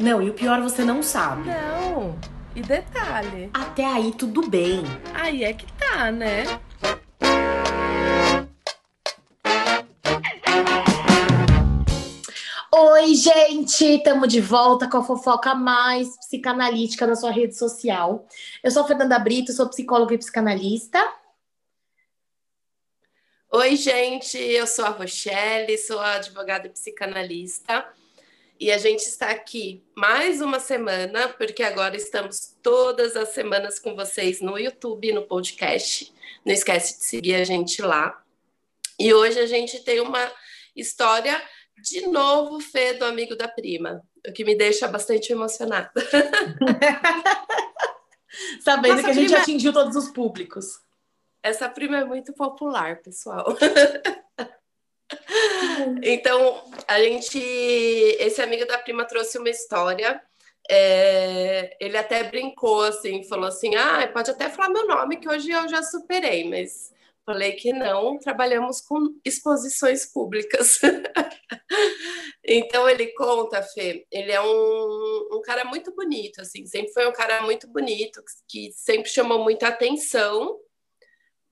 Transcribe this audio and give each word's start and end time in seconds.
Não, 0.00 0.22
e 0.22 0.30
o 0.30 0.32
pior 0.32 0.62
você 0.62 0.82
não 0.82 1.02
sabe. 1.02 1.46
Não. 1.46 2.18
E 2.56 2.62
detalhe. 2.62 3.50
Até 3.52 3.84
aí 3.84 4.12
tudo 4.12 4.48
bem. 4.48 4.82
Aí 5.12 5.44
é 5.44 5.52
que 5.52 5.70
tá, 5.74 6.10
né? 6.10 6.44
Oi, 12.72 13.14
gente! 13.14 13.84
Estamos 13.84 14.28
de 14.32 14.40
volta 14.40 14.88
com 14.88 14.96
a 14.96 15.04
fofoca 15.04 15.54
mais 15.54 16.16
psicanalítica 16.16 17.06
da 17.06 17.14
sua 17.14 17.30
rede 17.30 17.54
social. 17.54 18.26
Eu 18.64 18.70
sou 18.70 18.84
a 18.84 18.86
Fernanda 18.86 19.18
Brito, 19.18 19.52
sou 19.52 19.68
psicóloga 19.68 20.14
e 20.14 20.18
psicanalista. 20.18 20.98
Oi, 23.52 23.76
gente! 23.76 24.38
Eu 24.38 24.66
sou 24.66 24.86
a 24.86 24.90
Rochelle, 24.90 25.76
sou 25.76 26.00
a 26.00 26.14
advogada 26.14 26.68
e 26.68 26.70
psicanalista. 26.70 27.86
E 28.60 28.70
a 28.70 28.76
gente 28.76 29.04
está 29.04 29.30
aqui 29.30 29.82
mais 29.96 30.42
uma 30.42 30.60
semana, 30.60 31.30
porque 31.30 31.62
agora 31.62 31.96
estamos 31.96 32.54
todas 32.62 33.16
as 33.16 33.30
semanas 33.30 33.78
com 33.78 33.96
vocês 33.96 34.42
no 34.42 34.58
YouTube, 34.58 35.14
no 35.14 35.22
podcast. 35.22 36.12
Não 36.44 36.52
esquece 36.52 36.98
de 36.98 37.04
seguir 37.06 37.36
a 37.36 37.44
gente 37.44 37.80
lá. 37.80 38.22
E 38.98 39.14
hoje 39.14 39.38
a 39.38 39.46
gente 39.46 39.82
tem 39.82 40.00
uma 40.00 40.30
história 40.76 41.42
de 41.82 42.06
novo, 42.06 42.60
Fê, 42.60 42.92
do 42.92 43.06
amigo 43.06 43.34
da 43.34 43.48
prima, 43.48 44.02
o 44.28 44.30
que 44.30 44.44
me 44.44 44.54
deixa 44.54 44.86
bastante 44.86 45.32
emocionada. 45.32 45.90
Sabendo 48.60 48.96
Nossa, 48.96 49.04
que 49.04 49.10
a 49.10 49.14
gente 49.14 49.28
prima... 49.28 49.40
atingiu 49.40 49.72
todos 49.72 49.96
os 49.96 50.10
públicos. 50.10 50.82
Essa 51.42 51.66
prima 51.66 51.96
é 51.96 52.04
muito 52.04 52.34
popular, 52.34 53.00
pessoal. 53.00 53.56
então, 56.02 56.69
a 56.90 57.02
gente. 57.02 57.38
Esse 57.38 58.42
amigo 58.42 58.66
da 58.66 58.78
prima 58.78 59.04
trouxe 59.04 59.38
uma 59.38 59.50
história. 59.50 60.22
É, 60.68 61.76
ele 61.80 61.96
até 61.96 62.22
brincou 62.24 62.82
assim, 62.82 63.24
falou 63.24 63.46
assim: 63.46 63.74
ah, 63.76 64.08
pode 64.12 64.30
até 64.30 64.48
falar 64.48 64.68
meu 64.68 64.86
nome, 64.86 65.16
que 65.16 65.28
hoje 65.28 65.50
eu 65.50 65.68
já 65.68 65.82
superei, 65.82 66.48
mas 66.48 66.92
Falei 67.30 67.52
que 67.52 67.72
não, 67.72 68.18
trabalhamos 68.18 68.80
com 68.80 69.14
exposições 69.24 70.04
públicas. 70.04 70.80
então 72.44 72.88
ele 72.88 73.08
conta, 73.12 73.62
Fê, 73.62 74.04
ele 74.10 74.32
é 74.32 74.40
um, 74.40 75.28
um 75.32 75.40
cara 75.40 75.64
muito 75.64 75.94
bonito, 75.94 76.40
assim, 76.40 76.66
sempre 76.66 76.92
foi 76.92 77.06
um 77.06 77.12
cara 77.12 77.42
muito 77.42 77.68
bonito, 77.68 78.20
que 78.48 78.72
sempre 78.72 79.08
chamou 79.10 79.44
muita 79.44 79.68
atenção, 79.68 80.58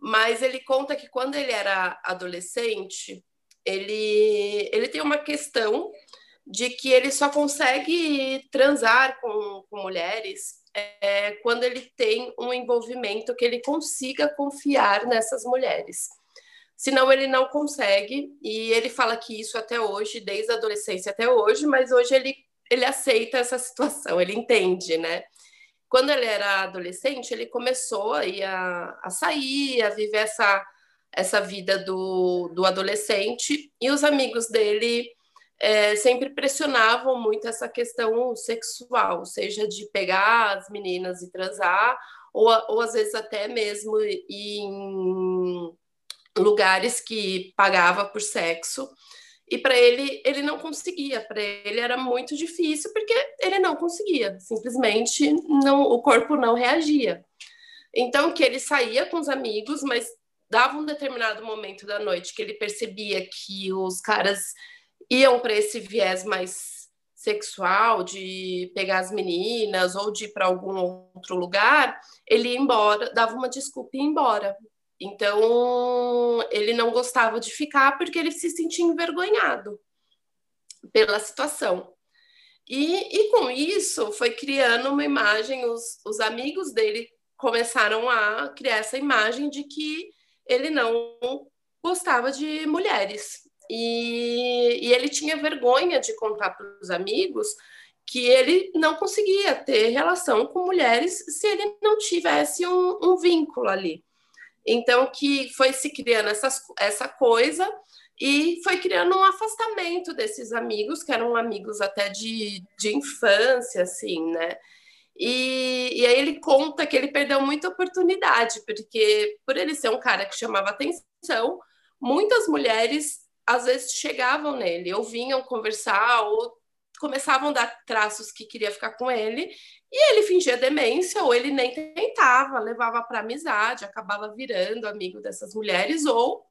mas 0.00 0.42
ele 0.42 0.58
conta 0.60 0.96
que 0.96 1.08
quando 1.08 1.36
ele 1.36 1.52
era 1.52 2.00
adolescente, 2.02 3.24
ele, 3.64 4.70
ele 4.72 4.88
tem 4.88 5.00
uma 5.00 5.18
questão 5.18 5.90
de 6.46 6.70
que 6.70 6.90
ele 6.90 7.10
só 7.10 7.28
consegue 7.28 8.48
transar 8.50 9.20
com, 9.20 9.64
com 9.68 9.82
mulheres 9.82 10.58
é, 10.74 11.32
quando 11.42 11.64
ele 11.64 11.92
tem 11.96 12.32
um 12.38 12.52
envolvimento 12.52 13.34
que 13.34 13.44
ele 13.44 13.60
consiga 13.60 14.34
confiar 14.34 15.06
nessas 15.06 15.44
mulheres. 15.44 16.08
Senão 16.76 17.12
ele 17.12 17.26
não 17.26 17.48
consegue, 17.48 18.30
e 18.40 18.70
ele 18.70 18.88
fala 18.88 19.16
que 19.16 19.38
isso 19.38 19.58
até 19.58 19.80
hoje, 19.80 20.20
desde 20.20 20.52
a 20.52 20.54
adolescência 20.54 21.10
até 21.10 21.28
hoje, 21.28 21.66
mas 21.66 21.90
hoje 21.90 22.14
ele, 22.14 22.34
ele 22.70 22.84
aceita 22.84 23.38
essa 23.38 23.58
situação, 23.58 24.20
ele 24.20 24.32
entende, 24.32 24.96
né? 24.96 25.24
Quando 25.88 26.10
ele 26.10 26.26
era 26.26 26.62
adolescente, 26.62 27.32
ele 27.32 27.46
começou 27.46 28.14
a, 28.14 28.98
a 29.02 29.10
sair, 29.10 29.82
a 29.82 29.90
viver 29.90 30.18
essa, 30.18 30.64
essa 31.12 31.40
vida 31.40 31.78
do, 31.78 32.50
do 32.54 32.64
adolescente, 32.64 33.72
e 33.80 33.90
os 33.90 34.04
amigos 34.04 34.48
dele 34.48 35.08
é, 35.60 35.96
sempre 35.96 36.30
pressionavam 36.30 37.20
muito 37.20 37.48
essa 37.48 37.68
questão 37.68 38.34
sexual, 38.36 39.24
seja 39.24 39.66
de 39.66 39.88
pegar 39.92 40.58
as 40.58 40.70
meninas 40.70 41.22
e 41.22 41.30
transar, 41.30 41.98
ou, 42.32 42.48
ou 42.68 42.80
às 42.80 42.92
vezes 42.92 43.14
até 43.14 43.48
mesmo 43.48 43.98
em 44.00 45.74
lugares 46.36 47.00
que 47.00 47.52
pagava 47.56 48.04
por 48.04 48.20
sexo. 48.20 48.88
E 49.50 49.56
para 49.56 49.76
ele, 49.76 50.22
ele 50.24 50.42
não 50.42 50.58
conseguia, 50.58 51.22
para 51.22 51.40
ele 51.40 51.80
era 51.80 51.96
muito 51.96 52.36
difícil, 52.36 52.92
porque 52.92 53.14
ele 53.40 53.58
não 53.58 53.74
conseguia, 53.76 54.38
simplesmente 54.38 55.32
não, 55.48 55.82
o 55.82 56.02
corpo 56.02 56.36
não 56.36 56.54
reagia. 56.54 57.24
Então, 57.94 58.32
que 58.32 58.44
ele 58.44 58.60
saía 58.60 59.06
com 59.06 59.18
os 59.18 59.28
amigos, 59.28 59.82
mas 59.82 60.06
dava 60.50 60.78
um 60.78 60.84
determinado 60.84 61.44
momento 61.44 61.86
da 61.86 61.98
noite 61.98 62.34
que 62.34 62.42
ele 62.42 62.54
percebia 62.54 63.26
que 63.28 63.72
os 63.72 64.00
caras 64.00 64.40
iam 65.10 65.40
para 65.40 65.52
esse 65.54 65.80
viés 65.80 66.24
mais 66.24 66.78
sexual, 67.14 68.04
de 68.04 68.70
pegar 68.74 69.00
as 69.00 69.10
meninas 69.10 69.96
ou 69.96 70.12
de 70.12 70.26
ir 70.26 70.32
para 70.32 70.46
algum 70.46 70.76
outro 71.14 71.34
lugar, 71.34 72.00
ele 72.26 72.50
ia 72.50 72.58
embora, 72.58 73.12
dava 73.12 73.34
uma 73.34 73.48
desculpa 73.48 73.90
e 73.94 73.98
ia 73.98 74.04
embora. 74.04 74.56
Então, 75.00 76.40
ele 76.50 76.72
não 76.72 76.90
gostava 76.90 77.40
de 77.40 77.50
ficar 77.50 77.98
porque 77.98 78.18
ele 78.18 78.30
se 78.30 78.50
sentia 78.50 78.84
envergonhado 78.84 79.80
pela 80.92 81.18
situação. 81.18 81.92
E, 82.68 82.96
e 82.96 83.30
com 83.30 83.50
isso, 83.50 84.12
foi 84.12 84.30
criando 84.30 84.90
uma 84.90 85.04
imagem, 85.04 85.64
os, 85.64 86.00
os 86.04 86.20
amigos 86.20 86.72
dele 86.72 87.08
começaram 87.36 88.08
a 88.08 88.48
criar 88.48 88.76
essa 88.76 88.98
imagem 88.98 89.48
de 89.48 89.64
que 89.64 90.08
ele 90.48 90.70
não 90.70 91.16
gostava 91.82 92.32
de 92.32 92.66
mulheres. 92.66 93.48
E, 93.70 94.86
e 94.86 94.92
ele 94.92 95.08
tinha 95.08 95.36
vergonha 95.36 96.00
de 96.00 96.14
contar 96.16 96.50
para 96.50 96.66
os 96.80 96.90
amigos 96.90 97.48
que 98.06 98.26
ele 98.26 98.70
não 98.74 98.94
conseguia 98.94 99.54
ter 99.54 99.88
relação 99.88 100.46
com 100.46 100.64
mulheres 100.64 101.18
se 101.38 101.46
ele 101.46 101.76
não 101.82 101.98
tivesse 101.98 102.66
um, 102.66 102.98
um 103.02 103.16
vínculo 103.18 103.68
ali. 103.68 104.02
Então, 104.66 105.10
que 105.10 105.50
foi 105.54 105.72
se 105.72 105.90
criando 105.90 106.28
essas, 106.28 106.62
essa 106.78 107.06
coisa 107.06 107.70
e 108.20 108.60
foi 108.64 108.78
criando 108.78 109.16
um 109.16 109.22
afastamento 109.22 110.14
desses 110.14 110.52
amigos, 110.52 111.02
que 111.02 111.12
eram 111.12 111.36
amigos 111.36 111.80
até 111.80 112.08
de, 112.08 112.62
de 112.78 112.96
infância, 112.96 113.82
assim, 113.82 114.30
né? 114.32 114.56
E, 115.18 115.90
e 116.00 116.06
aí 116.06 116.18
ele 116.18 116.38
conta 116.38 116.86
que 116.86 116.96
ele 116.96 117.08
perdeu 117.08 117.40
muita 117.40 117.68
oportunidade, 117.68 118.60
porque 118.64 119.36
por 119.44 119.56
ele 119.56 119.74
ser 119.74 119.90
um 119.90 119.98
cara 119.98 120.24
que 120.24 120.38
chamava 120.38 120.70
atenção, 120.70 121.58
muitas 122.00 122.46
mulheres 122.46 123.26
às 123.44 123.64
vezes 123.64 123.92
chegavam 123.92 124.56
nele, 124.56 124.92
ou 124.94 125.02
vinham 125.02 125.42
conversar, 125.42 126.20
ou 126.22 126.56
começavam 127.00 127.48
a 127.48 127.52
dar 127.52 127.84
traços 127.86 128.30
que 128.30 128.44
queria 128.44 128.70
ficar 128.70 128.92
com 128.92 129.10
ele, 129.10 129.50
e 129.90 130.12
ele 130.12 130.22
fingia 130.22 130.56
demência, 130.56 131.22
ou 131.22 131.34
ele 131.34 131.50
nem 131.50 131.72
tentava, 131.72 132.58
levava 132.58 133.02
para 133.02 133.20
amizade, 133.20 133.84
acabava 133.84 134.34
virando 134.34 134.86
amigo 134.86 135.20
dessas 135.20 135.54
mulheres, 135.54 136.04
ou 136.04 136.44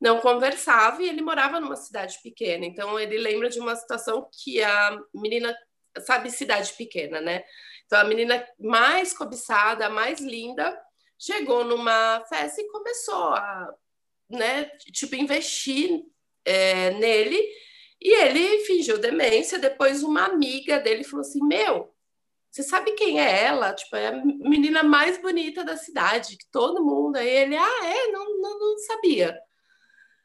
não 0.00 0.20
conversava, 0.20 1.02
e 1.02 1.08
ele 1.08 1.22
morava 1.22 1.60
numa 1.60 1.76
cidade 1.76 2.18
pequena. 2.22 2.66
Então, 2.66 2.98
ele 2.98 3.16
lembra 3.18 3.48
de 3.48 3.60
uma 3.60 3.76
situação 3.76 4.28
que 4.42 4.60
a 4.62 4.98
menina, 5.14 5.56
sabe, 6.00 6.28
cidade 6.30 6.72
pequena, 6.72 7.20
né? 7.20 7.44
Então, 7.92 8.00
a 8.00 8.04
menina 8.04 8.42
mais 8.58 9.12
cobiçada, 9.12 9.90
mais 9.90 10.18
linda, 10.18 10.74
chegou 11.18 11.62
numa 11.62 12.24
festa 12.24 12.62
e 12.62 12.68
começou 12.68 13.34
a, 13.34 13.68
né, 14.30 14.64
tipo, 14.92 15.14
investir 15.14 16.02
é, 16.42 16.92
nele 16.92 17.38
e 18.00 18.14
ele 18.14 18.60
fingiu 18.60 18.96
demência. 18.96 19.58
Depois, 19.58 20.02
uma 20.02 20.24
amiga 20.24 20.80
dele 20.80 21.04
falou 21.04 21.20
assim: 21.20 21.46
Meu, 21.46 21.94
você 22.50 22.62
sabe 22.62 22.92
quem 22.92 23.20
é 23.20 23.44
ela? 23.44 23.74
Tipo, 23.74 23.96
é 23.96 24.06
a 24.06 24.24
menina 24.24 24.82
mais 24.82 25.20
bonita 25.20 25.62
da 25.62 25.76
cidade, 25.76 26.38
que 26.38 26.50
todo 26.50 26.82
mundo. 26.82 27.16
Aí 27.16 27.28
ele, 27.28 27.56
ah, 27.58 27.80
é, 27.84 28.10
não, 28.10 28.40
não, 28.40 28.58
não 28.58 28.78
sabia. 28.78 29.38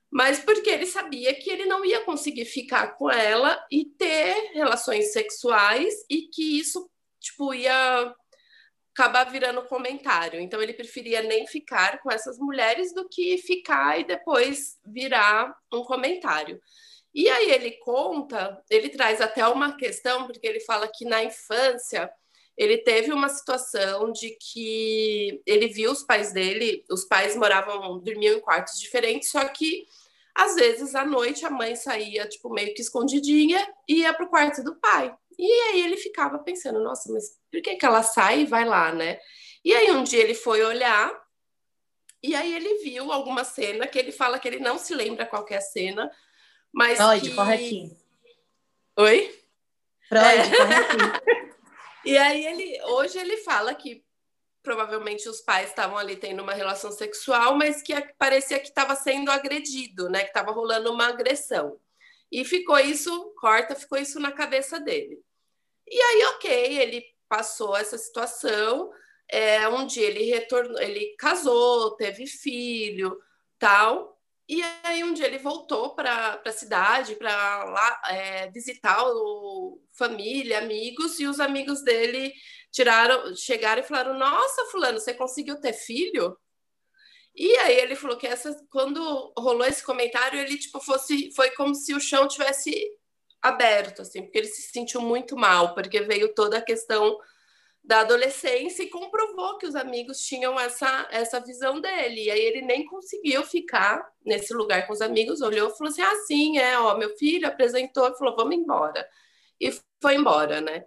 Mas 0.09 0.39
porque 0.39 0.69
ele 0.69 0.85
sabia 0.85 1.33
que 1.33 1.49
ele 1.49 1.65
não 1.65 1.83
ia 1.83 1.99
conseguir 2.05 2.45
ficar 2.45 2.95
com 2.95 3.11
ela 3.11 3.61
e 3.69 3.83
ter 3.83 4.51
relações 4.53 5.11
sexuais 5.11 5.93
e 6.09 6.29
que 6.29 6.57
isso, 6.57 6.89
tipo, 7.27 7.53
ia 7.53 8.13
acabar 8.93 9.25
virando 9.25 9.61
comentário. 9.63 10.39
Então 10.39 10.61
ele 10.61 10.73
preferia 10.73 11.21
nem 11.21 11.45
ficar 11.45 12.01
com 12.01 12.11
essas 12.11 12.37
mulheres 12.39 12.93
do 12.93 13.07
que 13.07 13.37
ficar 13.37 13.99
e 13.99 14.03
depois 14.03 14.77
virar 14.85 15.55
um 15.71 15.83
comentário. 15.83 16.59
E 17.13 17.29
aí 17.29 17.51
ele 17.51 17.71
conta, 17.79 18.61
ele 18.69 18.89
traz 18.89 19.21
até 19.21 19.47
uma 19.47 19.75
questão, 19.77 20.25
porque 20.25 20.45
ele 20.45 20.59
fala 20.59 20.87
que 20.87 21.05
na 21.05 21.23
infância 21.23 22.09
ele 22.57 22.79
teve 22.79 23.13
uma 23.13 23.29
situação 23.29 24.11
de 24.11 24.35
que 24.39 25.41
ele 25.45 25.67
viu 25.67 25.91
os 25.91 26.03
pais 26.03 26.33
dele, 26.33 26.83
os 26.89 27.05
pais 27.05 27.35
moravam, 27.35 27.99
dormiam 27.99 28.35
em 28.35 28.41
quartos 28.41 28.79
diferentes, 28.79 29.29
só 29.29 29.45
que 29.45 29.85
às 30.37 30.53
vezes 30.53 30.93
à 30.93 31.03
noite 31.03 31.43
a 31.45 31.49
mãe 31.49 31.75
saía 31.75 32.27
tipo 32.27 32.49
meio 32.49 32.73
que 32.75 32.81
escondidinha 32.81 33.67
e 33.89 34.01
ia 34.01 34.13
pro 34.13 34.29
quarto 34.29 34.63
do 34.63 34.75
pai. 34.75 35.11
E 35.37 35.51
aí 35.51 35.81
ele 35.81 35.97
ficava 35.97 36.37
pensando, 36.39 36.83
nossa, 36.83 37.11
mas 37.11 37.25
por 37.51 37.59
que, 37.61 37.75
que 37.75 37.85
ela 37.85 38.03
sai 38.03 38.41
e 38.41 38.45
vai 38.45 38.63
lá, 38.63 38.91
né? 38.91 39.19
E 39.65 39.73
aí 39.73 39.89
um 39.91 40.03
dia 40.03 40.21
ele 40.21 40.35
foi 40.35 40.63
olhar, 40.63 41.11
e 42.21 42.35
aí 42.35 42.53
ele 42.53 42.83
viu 42.83 43.11
alguma 43.11 43.43
cena 43.43 43.87
que 43.87 43.97
ele 43.97 44.11
fala 44.11 44.37
que 44.37 44.47
ele 44.47 44.59
não 44.59 44.77
se 44.77 44.93
lembra 44.93 45.25
qual 45.25 45.45
é 45.49 45.57
a 45.57 45.61
cena, 45.61 46.11
mas. 46.71 46.99
Oi, 46.99 47.19
que... 47.19 47.33
corretinho. 47.33 47.97
Oi? 48.97 49.35
Freud, 50.07 50.23
é. 50.23 51.47
E 52.05 52.17
aí 52.17 52.45
ele 52.45 52.81
hoje 52.85 53.19
ele 53.19 53.35
fala 53.37 53.75
que 53.75 54.01
provavelmente 54.67 55.29
os 55.29 55.39
pais 55.39 55.69
estavam 55.69 55.97
ali 55.97 56.17
tendo 56.17 56.43
uma 56.43 56.53
relação 56.53 56.91
sexual, 56.91 57.55
mas 57.55 57.81
que 57.81 57.93
parecia 58.19 58.59
que 58.59 58.67
estava 58.67 58.95
sendo 58.95 59.31
agredido, 59.31 60.09
né? 60.09 60.23
Que 60.23 60.27
estava 60.27 60.51
rolando 60.51 60.91
uma 60.91 61.07
agressão. 61.07 61.79
E 62.29 62.43
ficou 62.43 62.77
isso, 62.77 63.33
corta, 63.39 63.75
ficou 63.75 63.97
isso 63.97 64.19
na 64.19 64.29
cabeça 64.29 64.77
dele. 64.77 65.21
E 65.89 65.97
aí, 65.97 66.25
ok, 66.35 66.79
ele 66.79 67.01
passou 67.29 67.77
essa 67.77 67.97
situação. 67.97 68.91
É, 69.29 69.69
um 69.69 69.87
dia 69.87 70.05
ele 70.05 70.25
retornou, 70.25 70.81
ele 70.81 71.15
casou, 71.17 71.95
teve 71.95 72.27
filho, 72.27 73.17
tal. 73.57 74.19
E 74.49 74.61
aí 74.83 75.01
um 75.01 75.13
dia 75.13 75.27
ele 75.27 75.37
voltou 75.37 75.95
para 75.95 76.41
a 76.45 76.51
cidade 76.51 77.15
para 77.15 77.63
lá 77.63 78.01
é, 78.09 78.51
visitar 78.51 79.01
o 79.07 79.81
família, 79.93 80.57
amigos, 80.57 81.21
e 81.21 81.25
os 81.25 81.39
amigos 81.39 81.81
dele 81.83 82.33
tiraram, 82.71 83.35
chegaram 83.35 83.81
e 83.81 83.85
falaram: 83.85 84.17
Nossa, 84.17 84.65
fulano, 84.65 84.99
você 84.99 85.13
conseguiu 85.13 85.59
ter 85.59 85.73
filho? 85.73 86.37
E 87.35 87.55
aí 87.59 87.77
ele 87.77 87.95
falou 87.95 88.17
que 88.17 88.25
essa, 88.25 88.55
quando 88.71 89.33
rolou 89.37 89.65
esse 89.65 89.83
comentário, 89.83 90.39
ele 90.39 90.57
tipo 90.57 90.79
fosse, 90.79 91.31
foi 91.35 91.51
como 91.51 91.75
se 91.75 91.93
o 91.93 91.99
chão 91.99 92.27
tivesse 92.27 92.73
aberto, 93.41 94.01
assim, 94.01 94.23
porque 94.23 94.39
ele 94.39 94.47
se 94.47 94.63
sentiu 94.71 95.01
muito 95.01 95.37
mal, 95.37 95.75
porque 95.75 96.01
veio 96.01 96.33
toda 96.33 96.57
a 96.57 96.61
questão 96.61 97.17
da 97.83 98.01
adolescência 98.01 98.83
e 98.83 98.89
comprovou 98.89 99.57
que 99.57 99.65
os 99.65 99.75
amigos 99.75 100.19
tinham 100.19 100.59
essa, 100.59 101.07
essa 101.09 101.39
visão 101.39 101.79
dele. 101.79 102.25
E 102.25 102.31
aí 102.31 102.41
ele 102.41 102.61
nem 102.61 102.85
conseguiu 102.85 103.43
ficar 103.43 104.05
nesse 104.25 104.53
lugar 104.53 104.85
com 104.87 104.93
os 104.93 105.01
amigos, 105.01 105.41
olhou 105.41 105.69
e 105.69 105.77
falou 105.77 105.91
assim: 105.91 106.01
ah, 106.01 106.15
sim, 106.27 106.57
é, 106.57 106.77
ó, 106.79 106.97
meu 106.97 107.15
filho 107.17 107.47
apresentou 107.47 108.13
falou: 108.17 108.35
vamos 108.35 108.55
embora. 108.55 109.07
E 109.59 109.71
foi 110.01 110.15
embora, 110.15 110.59
né? 110.59 110.85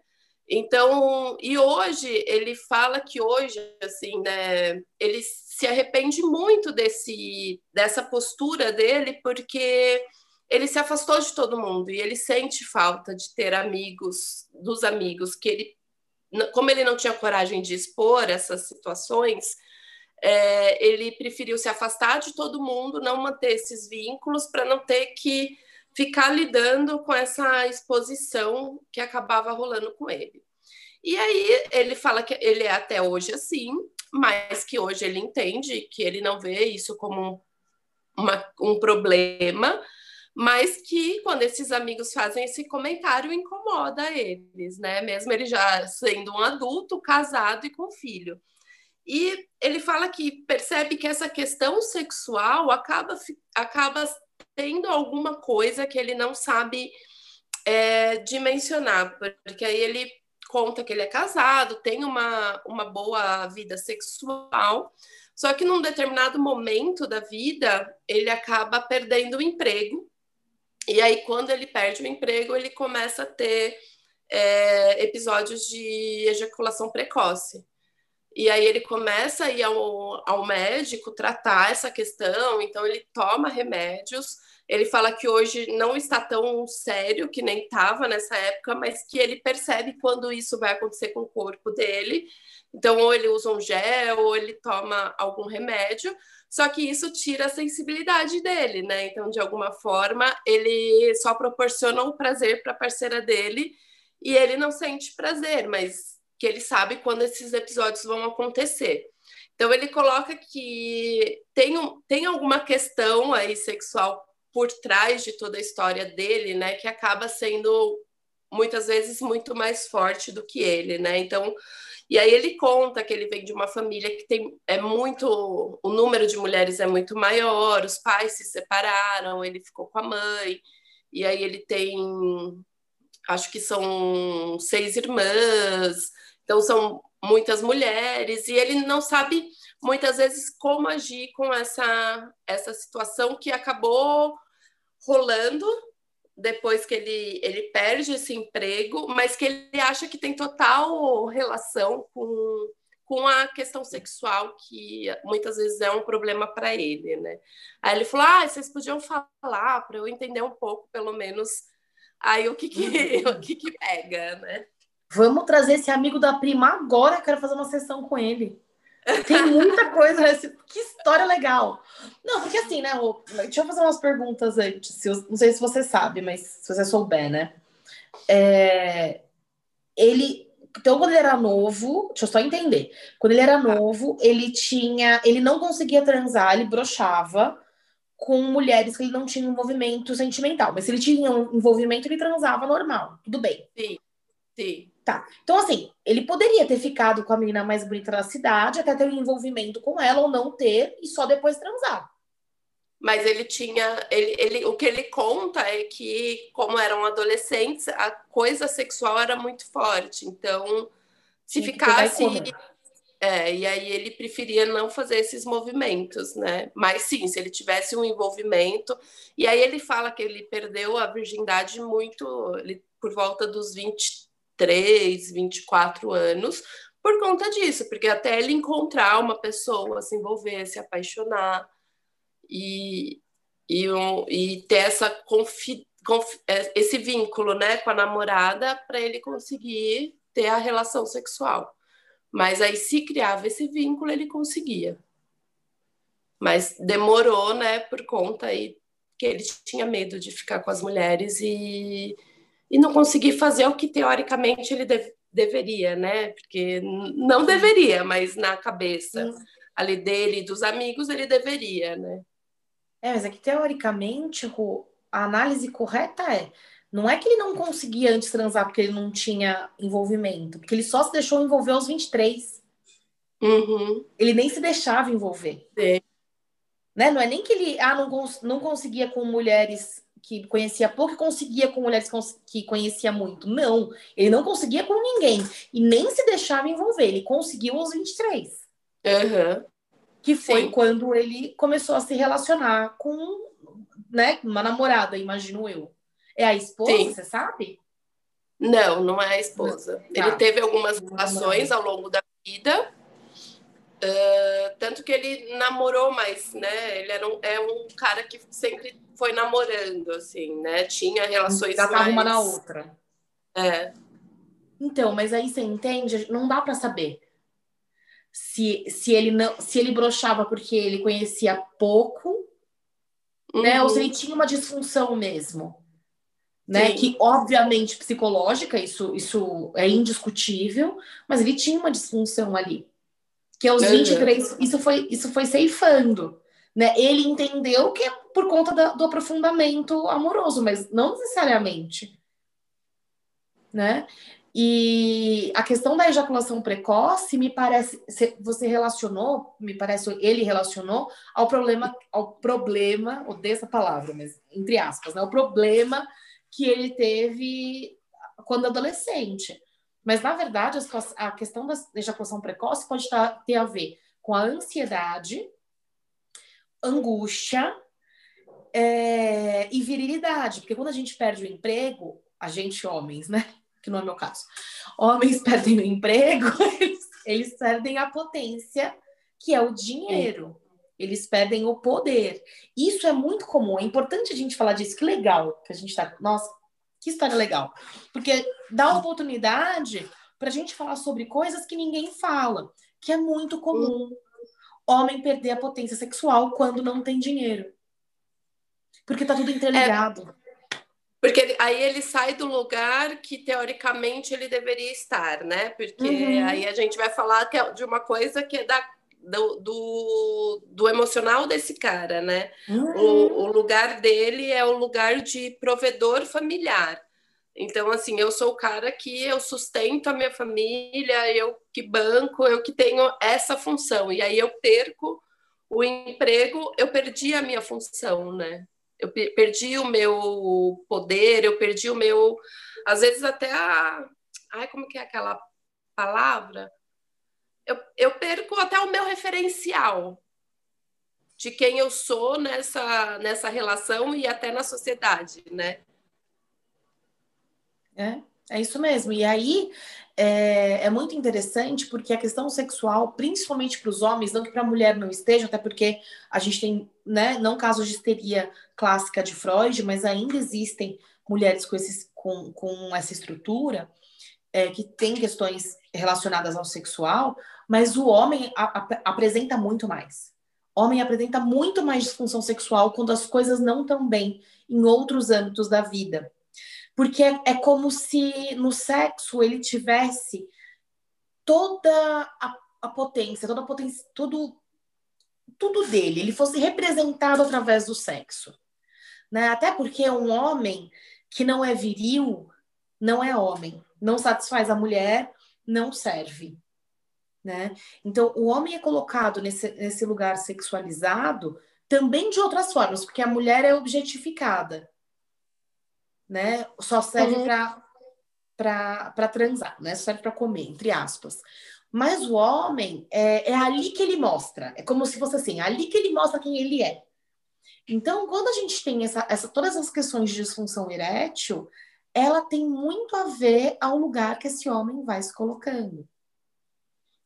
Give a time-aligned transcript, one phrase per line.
[0.53, 8.03] Então, e hoje ele fala que hoje, assim, né, ele se arrepende muito desse, dessa
[8.03, 10.05] postura dele, porque
[10.49, 15.37] ele se afastou de todo mundo e ele sente falta de ter amigos, dos amigos
[15.37, 15.81] que ele
[16.53, 19.57] como ele não tinha coragem de expor essas situações,
[20.23, 25.07] é, ele preferiu se afastar de todo mundo, não manter esses vínculos, para não ter
[25.17, 25.59] que
[25.95, 30.43] ficar lidando com essa exposição que acabava rolando com ele.
[31.03, 33.73] E aí ele fala que ele é até hoje assim,
[34.13, 37.43] mas que hoje ele entende que ele não vê isso como
[38.17, 39.81] uma, um problema,
[40.35, 45.01] mas que quando esses amigos fazem esse comentário incomoda eles, né?
[45.01, 48.41] Mesmo ele já sendo um adulto, casado e com filho.
[49.07, 53.19] E ele fala que percebe que essa questão sexual acaba,
[53.55, 54.09] acaba
[54.61, 56.91] tendo alguma coisa que ele não sabe
[57.65, 60.11] é, dimensionar, porque aí ele
[60.49, 64.93] conta que ele é casado, tem uma, uma boa vida sexual,
[65.35, 70.11] só que num determinado momento da vida ele acaba perdendo o emprego
[70.89, 73.79] e aí, quando ele perde o emprego, ele começa a ter
[74.29, 77.65] é, episódios de ejaculação precoce.
[78.35, 83.49] E aí ele começa a ir ao, ao médico tratar essa questão, então ele toma
[83.49, 84.37] remédios.
[84.69, 89.19] Ele fala que hoje não está tão sério que nem estava nessa época, mas que
[89.19, 92.25] ele percebe quando isso vai acontecer com o corpo dele.
[92.73, 96.17] Então, ou ele usa um gel, ou ele toma algum remédio.
[96.49, 99.07] Só que isso tira a sensibilidade dele, né?
[99.07, 103.73] Então, de alguma forma, ele só proporciona o prazer para a parceira dele
[104.23, 109.05] e ele não sente prazer, mas que ele sabe quando esses episódios vão acontecer.
[109.55, 115.59] Então, ele coloca que tem, um, tem alguma questão aí sexual por trás de toda
[115.59, 116.77] a história dele, né?
[116.77, 117.71] Que acaba sendo
[118.51, 121.19] muitas vezes muito mais forte do que ele, né?
[121.19, 121.55] Então,
[122.09, 125.91] e aí ele conta que ele vem de uma família que tem é muito o
[125.91, 130.61] número de mulheres é muito maior, os pais se separaram, ele ficou com a mãe,
[131.13, 131.95] e aí ele tem
[133.29, 136.11] acho que são seis irmãs,
[136.45, 139.49] então são muitas mulheres, e ele não sabe
[139.83, 144.37] muitas vezes como agir com essa essa situação que acabou
[145.07, 145.67] rolando
[146.41, 152.07] depois que ele, ele perde esse emprego, mas que ele acha que tem total relação
[152.15, 152.73] com,
[153.05, 157.39] com a questão sexual, que muitas vezes é um problema para ele, né?
[157.83, 161.49] Aí ele falou: ah, vocês podiam falar para eu entender um pouco, pelo menos,
[162.19, 162.83] aí o que que,
[163.29, 164.67] o que, que pega, né?
[165.13, 168.61] Vamos trazer esse amigo da prima agora, quero fazer uma sessão com ele.
[169.27, 170.51] Tem muita coisa nesse.
[170.67, 171.83] Que história legal.
[172.25, 172.91] Não, porque assim, né?
[173.35, 175.03] Deixa eu fazer umas perguntas antes.
[175.29, 177.55] Não sei se você sabe, mas se você souber, né?
[178.29, 179.23] É...
[179.97, 180.49] Ele.
[180.79, 182.93] Então, quando ele era novo, deixa eu só entender.
[183.19, 185.21] Quando ele era novo, ele tinha.
[185.25, 187.59] Ele não conseguia transar, ele brochava
[188.17, 190.73] com mulheres que ele não tinha envolvimento sentimental.
[190.73, 193.19] Mas se ele tinha um envolvimento, ele transava normal.
[193.25, 193.67] Tudo bem.
[193.77, 193.99] Sim,
[194.55, 194.90] sim.
[195.05, 195.27] Tá.
[195.43, 199.07] Então, assim, ele poderia ter ficado com a menina mais bonita da cidade, até ter
[199.07, 202.11] um envolvimento com ela, ou não ter, e só depois transar.
[203.01, 204.07] Mas ele tinha.
[204.11, 209.37] Ele, ele, o que ele conta é que, como eram adolescentes, a coisa sexual era
[209.37, 210.27] muito forte.
[210.27, 210.91] Então,
[211.47, 212.23] se ficasse.
[213.23, 216.71] É, e aí ele preferia não fazer esses movimentos, né?
[216.75, 218.97] Mas sim, se ele tivesse um envolvimento.
[219.37, 222.55] E aí ele fala que ele perdeu a virgindade muito.
[222.59, 224.30] Ele, por volta dos 20
[224.67, 226.63] 23, 24 anos
[227.03, 231.67] por conta disso, porque até ele encontrar uma pessoa, se envolver, se apaixonar
[232.49, 233.21] e,
[233.69, 233.87] e,
[234.29, 235.87] e ter essa confi
[236.47, 241.75] é, esse vínculo, né, com a namorada para ele conseguir ter a relação sexual.
[242.33, 244.99] Mas aí se criava esse vínculo, ele conseguia.
[246.39, 248.79] Mas demorou, né, por conta aí
[249.19, 252.17] que ele tinha medo de ficar com as mulheres e,
[252.71, 256.29] e não conseguir fazer o que teoricamente ele deve, deveria, né?
[256.29, 259.45] Porque não deveria, mas na cabeça Sim.
[259.75, 262.23] ali dele e dos amigos ele deveria, né?
[263.03, 264.51] É, mas é que teoricamente
[265.11, 266.53] a análise correta é
[266.93, 270.83] não é que ele não conseguia antes transar porque ele não tinha envolvimento, porque ele
[270.83, 272.61] só se deixou envolver aos 23.
[273.41, 274.05] Uhum.
[274.19, 275.69] Ele nem se deixava envolver.
[275.79, 276.01] Sim.
[276.95, 277.11] Né?
[277.11, 281.15] Não é nem que ele ah, não, cons não conseguia com mulheres que conhecia pouco
[281.15, 282.11] e conseguia com mulheres
[282.47, 283.49] que conhecia muito.
[283.49, 285.41] Não, ele não conseguia com ninguém.
[285.73, 287.07] E nem se deixava envolver.
[287.07, 288.49] Ele conseguiu aos 23.
[289.05, 289.65] Uhum.
[290.23, 290.71] Que foi Sim.
[290.71, 293.49] quando ele começou a se relacionar com
[294.11, 295.93] né, uma namorada, imagino eu.
[296.37, 297.13] É a esposa, Sim.
[297.13, 297.81] você sabe?
[298.59, 300.05] Não, não é a esposa.
[300.15, 300.27] Tá.
[300.27, 302.93] Ele teve algumas relações ao longo da vida
[304.03, 307.01] Uh, tanto que ele namorou mais, né?
[307.01, 310.85] Ele era um, é um cara que sempre foi namorando, assim, né?
[310.85, 312.11] Tinha relações Já mais...
[312.11, 312.97] uma na outra.
[313.55, 313.93] É.
[314.81, 316.27] Então, mas aí você entende?
[316.33, 317.21] Não dá para saber
[318.33, 322.49] se, se ele não se ele brochava porque ele conhecia pouco,
[323.53, 323.61] uhum.
[323.63, 323.83] né?
[323.83, 324.15] Ou se ele uhum.
[324.15, 325.79] tinha uma disfunção mesmo.
[326.67, 326.95] Né, Sim.
[326.95, 332.89] que obviamente psicológica, isso, isso é indiscutível, mas ele tinha uma disfunção ali
[333.61, 333.91] que aos uhum.
[333.91, 336.41] 23 isso foi isso foi ceifando,
[336.75, 336.95] né?
[336.97, 342.19] Ele entendeu que é por conta da, do aprofundamento amoroso, mas não necessariamente,
[343.71, 344.07] né?
[344.53, 348.03] E a questão da ejaculação precoce me parece
[348.41, 354.79] você relacionou, me parece ele relacionou ao problema ao problema, odeio essa palavra, mas entre
[354.79, 355.21] aspas, né?
[355.21, 356.09] O problema
[356.51, 357.97] que ele teve
[358.47, 359.61] quando adolescente.
[360.05, 360.79] Mas, na verdade,
[361.17, 363.07] a questão da ejaculação precoce pode
[363.47, 365.47] ter a ver com a ansiedade,
[366.83, 367.75] angústia
[368.73, 370.61] é, e virilidade.
[370.61, 373.47] Porque quando a gente perde o emprego, a gente, homens, né?
[373.83, 374.45] Que não é meu caso.
[374.99, 376.47] Homens perdem o emprego,
[376.81, 378.95] eles, eles perdem a potência,
[379.39, 380.61] que é o dinheiro.
[380.99, 382.43] Eles perdem o poder.
[382.77, 383.79] Isso é muito comum.
[383.79, 384.97] É importante a gente falar disso.
[384.97, 386.15] Que legal que a gente tá.
[386.21, 386.51] Nossa,
[387.01, 387.73] que história legal.
[388.13, 393.61] Porque dá oportunidade para a gente falar sobre coisas que ninguém fala, que é muito
[393.61, 394.11] comum.
[394.87, 397.73] Homem perder a potência sexual quando não tem dinheiro.
[399.07, 400.23] Porque tá tudo interligado.
[400.23, 400.79] É,
[401.21, 405.71] porque aí ele sai do lugar que teoricamente ele deveria estar, né?
[405.71, 406.47] Porque uhum.
[406.47, 408.81] aí a gente vai falar é de uma coisa que é da
[409.23, 412.51] do, do, do, emocional desse cara, né?
[412.69, 412.97] Uhum.
[412.97, 417.01] O, o, lugar dele é o lugar de provedor familiar.
[417.55, 422.47] Então, assim, eu sou o cara que eu sustento a minha família, eu que banco,
[422.47, 424.11] eu que tenho essa função.
[424.11, 425.23] E aí eu perco
[425.69, 428.67] o emprego, eu perdi a minha função, né?
[428.99, 432.37] Eu perdi o meu poder, eu perdi o meu.
[432.87, 434.07] Às vezes até a.
[434.53, 435.41] Ai, como que é aquela
[435.95, 436.71] palavra?
[437.71, 440.21] Eu, eu perco até o meu referencial
[441.37, 445.79] de quem eu sou nessa, nessa relação e até na sociedade, né?
[447.97, 448.19] É,
[448.51, 449.13] é isso mesmo.
[449.13, 449.71] E aí
[450.17, 454.63] é, é muito interessante porque a questão sexual, principalmente para os homens, não que para
[454.63, 456.01] a mulher não esteja, até porque
[456.31, 460.99] a gente tem, né, não casos de histeria clássica de Freud, mas ainda existem
[461.29, 463.89] mulheres com, esses, com, com essa estrutura
[464.53, 467.37] é, que tem questões relacionadas ao sexual,
[467.71, 468.53] mas o homem
[469.05, 470.33] apresenta muito mais.
[470.75, 475.69] Homem apresenta muito mais disfunção sexual quando as coisas não estão bem em outros âmbitos
[475.69, 476.33] da vida.
[476.97, 480.49] Porque é, é como se no sexo ele tivesse
[481.45, 481.91] toda
[482.41, 484.61] a, a potência, toda a potência, tudo,
[485.57, 488.53] tudo dele, ele fosse representado através do sexo.
[489.31, 489.47] Né?
[489.47, 490.91] Até porque um homem
[491.31, 492.51] que não é viril
[493.01, 495.33] não é homem não satisfaz a mulher,
[495.65, 496.59] não serve.
[497.43, 497.75] Né?
[498.05, 503.27] Então, o homem é colocado nesse, nesse lugar sexualizado também de outras formas, porque a
[503.27, 504.89] mulher é objetificada,
[506.29, 506.65] né?
[506.81, 507.45] Só serve uhum.
[508.57, 509.97] para transar, né?
[509.97, 511.41] Só serve para comer, entre aspas.
[511.91, 515.65] Mas o homem é, é ali que ele mostra, é como se fosse assim, é
[515.65, 517.03] ali que ele mostra quem ele é.
[517.89, 521.69] Então, quando a gente tem essa, essa, todas as questões de disfunção erétil,
[522.15, 526.09] ela tem muito a ver ao lugar que esse homem vai se colocando.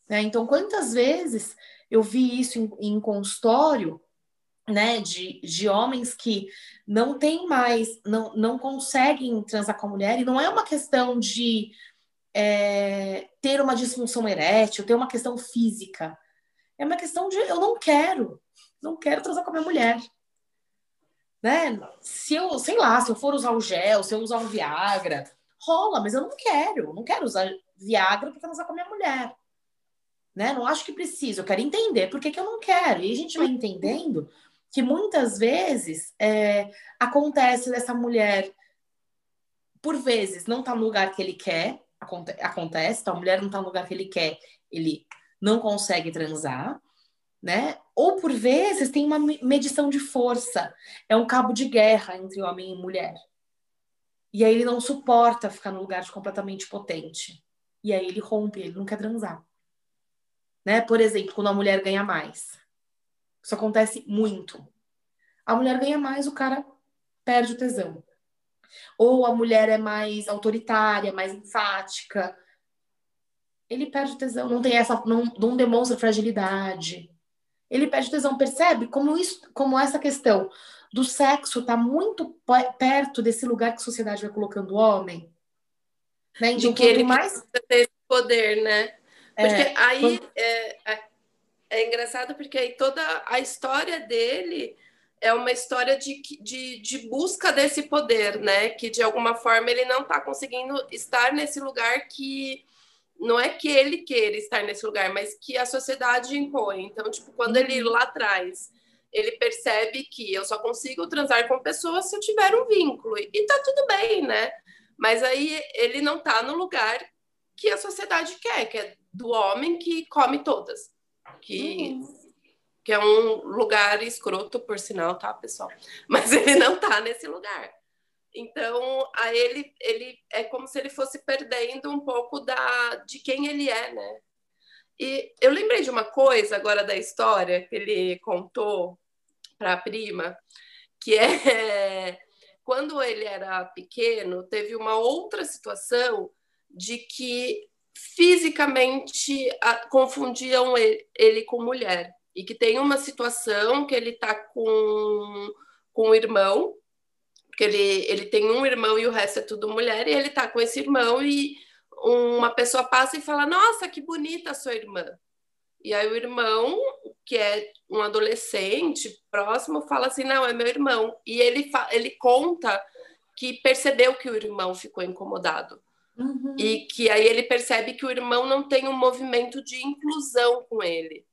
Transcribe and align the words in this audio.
Né? 0.08 0.22
Então, 0.22 0.46
quantas 0.46 0.92
vezes 0.92 1.56
eu 1.90 2.02
vi 2.02 2.40
isso 2.40 2.58
em, 2.58 2.94
em 2.94 3.00
consultório 3.00 4.00
né, 4.68 5.00
de, 5.00 5.40
de 5.40 5.68
homens 5.68 6.14
que 6.14 6.48
não 6.86 7.18
tem 7.18 7.46
mais, 7.46 8.00
não, 8.04 8.34
não 8.34 8.58
conseguem 8.58 9.42
transar 9.42 9.78
com 9.78 9.86
a 9.86 9.90
mulher, 9.90 10.18
e 10.18 10.24
não 10.24 10.40
é 10.40 10.48
uma 10.48 10.64
questão 10.64 11.18
de 11.18 11.70
é, 12.32 13.28
ter 13.40 13.60
uma 13.60 13.76
disfunção 13.76 14.28
erétil, 14.28 14.86
ter 14.86 14.94
uma 14.94 15.08
questão 15.08 15.36
física. 15.36 16.18
É 16.78 16.84
uma 16.84 16.96
questão 16.96 17.28
de 17.28 17.36
eu 17.36 17.60
não 17.60 17.78
quero, 17.78 18.40
não 18.82 18.96
quero 18.96 19.22
transar 19.22 19.44
com 19.44 19.50
a 19.50 19.52
minha 19.52 19.64
mulher. 19.64 20.00
Né? 21.42 21.78
Se 22.00 22.34
eu, 22.34 22.58
sei 22.58 22.76
lá, 22.76 23.00
se 23.00 23.10
eu 23.10 23.14
for 23.14 23.34
usar 23.34 23.52
o 23.52 23.60
gel, 23.60 24.02
se 24.02 24.14
eu 24.14 24.18
usar 24.18 24.38
um 24.38 24.48
Viagra, 24.48 25.30
rola, 25.60 26.00
mas 26.00 26.14
eu 26.14 26.22
não 26.22 26.30
quero, 26.36 26.94
não 26.94 27.04
quero 27.04 27.24
usar 27.24 27.48
Viagra 27.76 28.30
para 28.30 28.40
transar 28.40 28.66
com 28.66 28.72
a 28.72 28.74
minha 28.74 28.88
mulher. 28.88 29.34
Né? 30.34 30.52
Não 30.52 30.66
acho 30.66 30.84
que 30.84 30.92
precisa, 30.92 31.40
eu 31.40 31.44
quero 31.44 31.60
entender 31.60 32.08
por 32.08 32.18
que, 32.18 32.30
que 32.30 32.40
eu 32.40 32.44
não 32.44 32.58
quero. 32.58 33.02
E 33.02 33.12
a 33.12 33.16
gente 33.16 33.38
vai 33.38 33.46
entendendo 33.46 34.28
que 34.72 34.82
muitas 34.82 35.38
vezes 35.38 36.12
é, 36.18 36.70
acontece 36.98 37.70
dessa 37.70 37.94
mulher, 37.94 38.52
por 39.80 39.96
vezes, 39.96 40.46
não 40.46 40.62
tá 40.62 40.74
no 40.74 40.82
lugar 40.82 41.14
que 41.14 41.22
ele 41.22 41.34
quer, 41.34 41.80
aconte 42.00 42.32
acontece, 42.40 43.02
então 43.02 43.14
a 43.14 43.18
mulher 43.18 43.40
não 43.40 43.48
tá 43.48 43.60
no 43.60 43.66
lugar 43.68 43.86
que 43.86 43.94
ele 43.94 44.06
quer, 44.06 44.36
ele 44.70 45.06
não 45.40 45.60
consegue 45.60 46.10
transar, 46.10 46.80
né? 47.40 47.78
Ou 47.94 48.16
por 48.16 48.32
vezes 48.32 48.90
tem 48.90 49.04
uma 49.04 49.18
medição 49.18 49.88
de 49.88 49.98
força, 50.00 50.74
é 51.08 51.14
um 51.14 51.26
cabo 51.26 51.52
de 51.52 51.66
guerra 51.66 52.16
entre 52.16 52.42
homem 52.42 52.72
e 52.72 52.76
mulher. 52.76 53.14
E 54.32 54.44
aí 54.44 54.52
ele 54.52 54.64
não 54.64 54.80
suporta 54.80 55.48
ficar 55.48 55.70
no 55.70 55.80
lugar 55.80 56.02
de 56.02 56.10
completamente 56.10 56.66
potente. 56.66 57.44
E 57.84 57.92
aí 57.92 58.08
ele 58.08 58.18
rompe, 58.18 58.58
ele 58.58 58.72
não 58.72 58.84
quer 58.84 58.98
transar. 58.98 59.44
Né? 60.64 60.80
Por 60.80 61.00
exemplo, 61.00 61.34
quando 61.34 61.48
a 61.48 61.52
mulher 61.52 61.82
ganha 61.82 62.02
mais. 62.02 62.58
Isso 63.42 63.54
acontece 63.54 64.04
muito. 64.06 64.66
A 65.44 65.54
mulher 65.54 65.78
ganha 65.78 65.98
mais, 65.98 66.26
o 66.26 66.32
cara 66.32 66.64
perde 67.24 67.52
o 67.52 67.58
tesão. 67.58 68.02
Ou 68.98 69.26
a 69.26 69.34
mulher 69.34 69.68
é 69.68 69.78
mais 69.78 70.28
autoritária, 70.28 71.12
mais 71.12 71.32
enfática. 71.32 72.36
Ele 73.68 73.86
perde 73.86 74.12
o 74.12 74.18
tesão, 74.18 74.48
não 74.48 74.62
tem 74.62 74.76
essa, 74.76 75.02
não, 75.04 75.24
não 75.38 75.56
demonstra 75.56 75.98
fragilidade. 75.98 77.10
Ele 77.70 77.86
perde 77.86 78.08
o 78.08 78.10
tesão, 78.10 78.38
percebe 78.38 78.86
como 78.86 79.16
isso, 79.16 79.50
como 79.52 79.78
essa 79.78 79.98
questão 79.98 80.50
do 80.92 81.02
sexo 81.02 81.60
está 81.60 81.76
muito 81.76 82.38
perto 82.78 83.20
desse 83.20 83.44
lugar 83.44 83.72
que 83.72 83.78
a 83.78 83.84
sociedade 83.84 84.22
vai 84.22 84.32
colocando 84.32 84.74
o 84.74 84.78
homem. 84.78 85.28
Né? 86.40 86.52
Então, 86.52 86.70
de 86.70 86.72
que 86.72 86.84
ele 86.84 87.02
mais 87.02 87.42
ter 87.68 87.80
esse 87.80 87.90
poder, 88.06 88.62
né? 88.62 88.96
Porque 89.36 89.62
é, 89.62 89.74
aí 89.76 90.00
quando... 90.00 90.30
é, 90.36 90.76
é, 90.84 91.02
é 91.70 91.86
engraçado 91.86 92.34
porque 92.34 92.58
aí 92.58 92.72
toda 92.72 93.02
a 93.26 93.40
história 93.40 94.00
dele 94.00 94.76
é 95.20 95.32
uma 95.32 95.50
história 95.50 95.96
de, 95.96 96.20
de, 96.40 96.78
de, 96.80 96.98
busca 97.08 97.50
desse 97.50 97.84
poder, 97.84 98.38
né? 98.38 98.70
Que 98.70 98.90
de 98.90 99.02
alguma 99.02 99.34
forma 99.34 99.70
ele 99.70 99.84
não 99.86 100.02
está 100.02 100.20
conseguindo 100.20 100.74
estar 100.90 101.32
nesse 101.32 101.60
lugar 101.60 102.08
que 102.08 102.64
não 103.18 103.40
é 103.40 103.48
que 103.48 103.68
ele 103.68 103.98
queira 103.98 104.36
estar 104.36 104.62
nesse 104.62 104.84
lugar, 104.84 105.12
mas 105.12 105.34
que 105.40 105.56
a 105.56 105.64
sociedade 105.64 106.36
impõe. 106.36 106.84
Então, 106.84 107.10
tipo, 107.10 107.32
quando 107.32 107.56
ele 107.56 107.82
lá 107.82 108.02
atrás 108.02 108.70
ele 109.14 109.32
percebe 109.32 110.02
que 110.02 110.34
eu 110.34 110.44
só 110.44 110.58
consigo 110.58 111.08
transar 111.08 111.46
com 111.46 111.60
pessoas 111.60 112.10
se 112.10 112.16
eu 112.16 112.20
tiver 112.20 112.54
um 112.54 112.66
vínculo. 112.66 113.16
E 113.16 113.46
tá 113.46 113.62
tudo 113.64 113.86
bem, 113.86 114.22
né? 114.22 114.52
Mas 114.98 115.22
aí 115.22 115.62
ele 115.74 116.02
não 116.02 116.18
tá 116.18 116.42
no 116.42 116.54
lugar 116.54 116.98
que 117.56 117.68
a 117.70 117.76
sociedade 117.76 118.36
quer, 118.40 118.66
que 118.66 118.78
é 118.78 118.96
do 119.12 119.28
homem 119.28 119.78
que 119.78 120.06
come 120.06 120.42
todas. 120.42 120.92
Que, 121.40 121.92
uhum. 121.92 122.32
que 122.84 122.92
é 122.92 122.98
um 122.98 123.46
lugar 123.46 124.02
escroto, 124.02 124.60
por 124.60 124.78
sinal, 124.78 125.18
tá, 125.18 125.32
pessoal? 125.32 125.70
Mas 126.08 126.32
ele 126.32 126.56
não 126.56 126.78
tá 126.78 127.00
nesse 127.00 127.26
lugar. 127.26 127.72
Então, 128.34 129.08
a 129.16 129.32
ele, 129.32 129.72
ele 129.80 130.18
é 130.32 130.42
como 130.42 130.66
se 130.66 130.78
ele 130.78 130.90
fosse 130.90 131.24
perdendo 131.24 131.88
um 131.90 132.00
pouco 132.00 132.40
da, 132.40 132.96
de 133.06 133.20
quem 133.20 133.46
ele 133.46 133.70
é, 133.70 133.92
né? 133.92 134.20
E 134.98 135.32
eu 135.40 135.50
lembrei 135.52 135.82
de 135.82 135.90
uma 135.90 136.04
coisa 136.04 136.56
agora 136.56 136.82
da 136.84 136.96
história 136.96 137.66
que 137.66 137.74
ele 137.74 138.18
contou 138.20 138.98
para 139.56 139.74
a 139.74 139.76
prima, 139.76 140.36
que 141.00 141.16
é 141.16 142.18
quando 142.64 143.00
ele 143.02 143.24
era 143.24 143.64
pequeno, 143.66 144.42
teve 144.44 144.74
uma 144.74 144.96
outra 144.96 145.44
situação 145.44 146.30
de 146.74 146.98
que 146.98 147.68
fisicamente 147.94 149.48
confundiam 149.90 150.74
ele, 150.76 151.42
com 151.44 151.62
mulher. 151.62 152.12
E 152.34 152.44
que 152.44 152.54
tem 152.54 152.78
uma 152.78 152.96
situação 152.96 153.86
que 153.86 153.94
ele 153.94 154.10
está 154.10 154.34
com, 154.34 155.48
com 155.92 156.10
o 156.10 156.14
irmão, 156.14 156.74
porque 157.46 157.64
ele, 157.64 158.06
ele 158.08 158.26
tem 158.26 158.50
um 158.50 158.66
irmão 158.66 158.98
e 158.98 159.06
o 159.06 159.12
resto 159.12 159.38
é 159.38 159.42
tudo 159.42 159.68
mulher, 159.68 160.08
e 160.08 160.12
ele 160.12 160.28
está 160.28 160.48
com 160.48 160.60
esse 160.60 160.80
irmão 160.80 161.22
e 161.22 161.56
uma 162.02 162.50
pessoa 162.50 162.82
passa 162.82 163.16
e 163.16 163.22
fala: 163.22 163.46
Nossa, 163.46 163.88
que 163.88 164.00
bonita 164.02 164.50
a 164.50 164.54
sua 164.54 164.74
irmã. 164.74 165.04
E 165.84 165.92
aí 165.92 166.08
o 166.08 166.16
irmão, 166.16 166.80
que 167.26 167.36
é 167.36 167.70
um 167.90 168.00
adolescente 168.00 169.22
próximo, 169.30 169.82
fala 169.82 170.06
assim: 170.06 170.24
não, 170.24 170.46
é 170.46 170.52
meu 170.54 170.66
irmão. 170.66 171.14
E 171.26 171.40
ele, 171.40 171.70
ele 171.90 172.10
conta 172.12 172.82
que 173.36 173.60
percebeu 173.60 174.14
que 174.14 174.30
o 174.30 174.34
irmão 174.34 174.74
ficou 174.74 175.04
incomodado. 175.04 175.82
Uhum. 176.16 176.54
E 176.58 176.86
que 176.86 177.10
aí 177.10 177.26
ele 177.26 177.42
percebe 177.42 177.94
que 177.94 178.06
o 178.06 178.10
irmão 178.10 178.46
não 178.46 178.68
tem 178.68 178.86
um 178.86 178.92
movimento 178.92 179.62
de 179.62 179.84
inclusão 179.84 180.64
com 180.64 180.82
ele. 180.82 181.26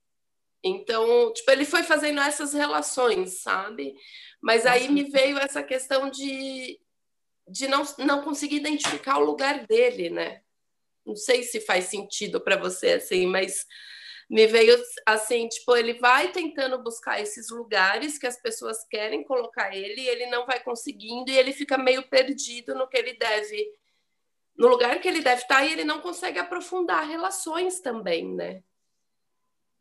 Então, 0.63 1.31
tipo, 1.33 1.49
ele 1.51 1.65
foi 1.65 1.83
fazendo 1.83 2.21
essas 2.21 2.53
relações, 2.53 3.41
sabe? 3.41 3.95
Mas 4.39 4.65
aí 4.65 4.89
me 4.89 5.03
veio 5.03 5.37
essa 5.37 5.63
questão 5.63 6.09
de, 6.09 6.79
de 7.47 7.67
não, 7.67 7.83
não 7.97 8.23
conseguir 8.23 8.57
identificar 8.57 9.17
o 9.17 9.25
lugar 9.25 9.65
dele, 9.65 10.09
né? 10.09 10.41
Não 11.05 11.15
sei 11.15 11.43
se 11.43 11.59
faz 11.59 11.85
sentido 11.85 12.39
para 12.39 12.57
você, 12.57 12.93
assim, 12.93 13.25
mas 13.25 13.65
me 14.29 14.47
veio 14.47 14.81
assim, 15.05 15.47
tipo, 15.49 15.75
ele 15.75 15.95
vai 15.95 16.31
tentando 16.31 16.81
buscar 16.81 17.19
esses 17.19 17.49
lugares 17.49 18.17
que 18.17 18.25
as 18.25 18.41
pessoas 18.41 18.77
querem 18.87 19.25
colocar 19.25 19.75
ele, 19.75 20.01
e 20.01 20.07
ele 20.07 20.27
não 20.27 20.45
vai 20.45 20.63
conseguindo 20.63 21.29
e 21.29 21.37
ele 21.37 21.51
fica 21.51 21.77
meio 21.77 22.07
perdido 22.07 22.73
no 22.73 22.87
que 22.87 22.97
ele 22.97 23.13
deve, 23.13 23.67
no 24.61 24.67
lugar 24.67 25.01
que 25.01 25.07
ele 25.07 25.23
deve 25.23 25.41
estar 25.41 25.65
e 25.65 25.73
ele 25.73 25.83
não 25.83 26.01
consegue 26.01 26.37
aprofundar 26.37 27.07
relações 27.07 27.79
também, 27.79 28.31
né? 28.31 28.61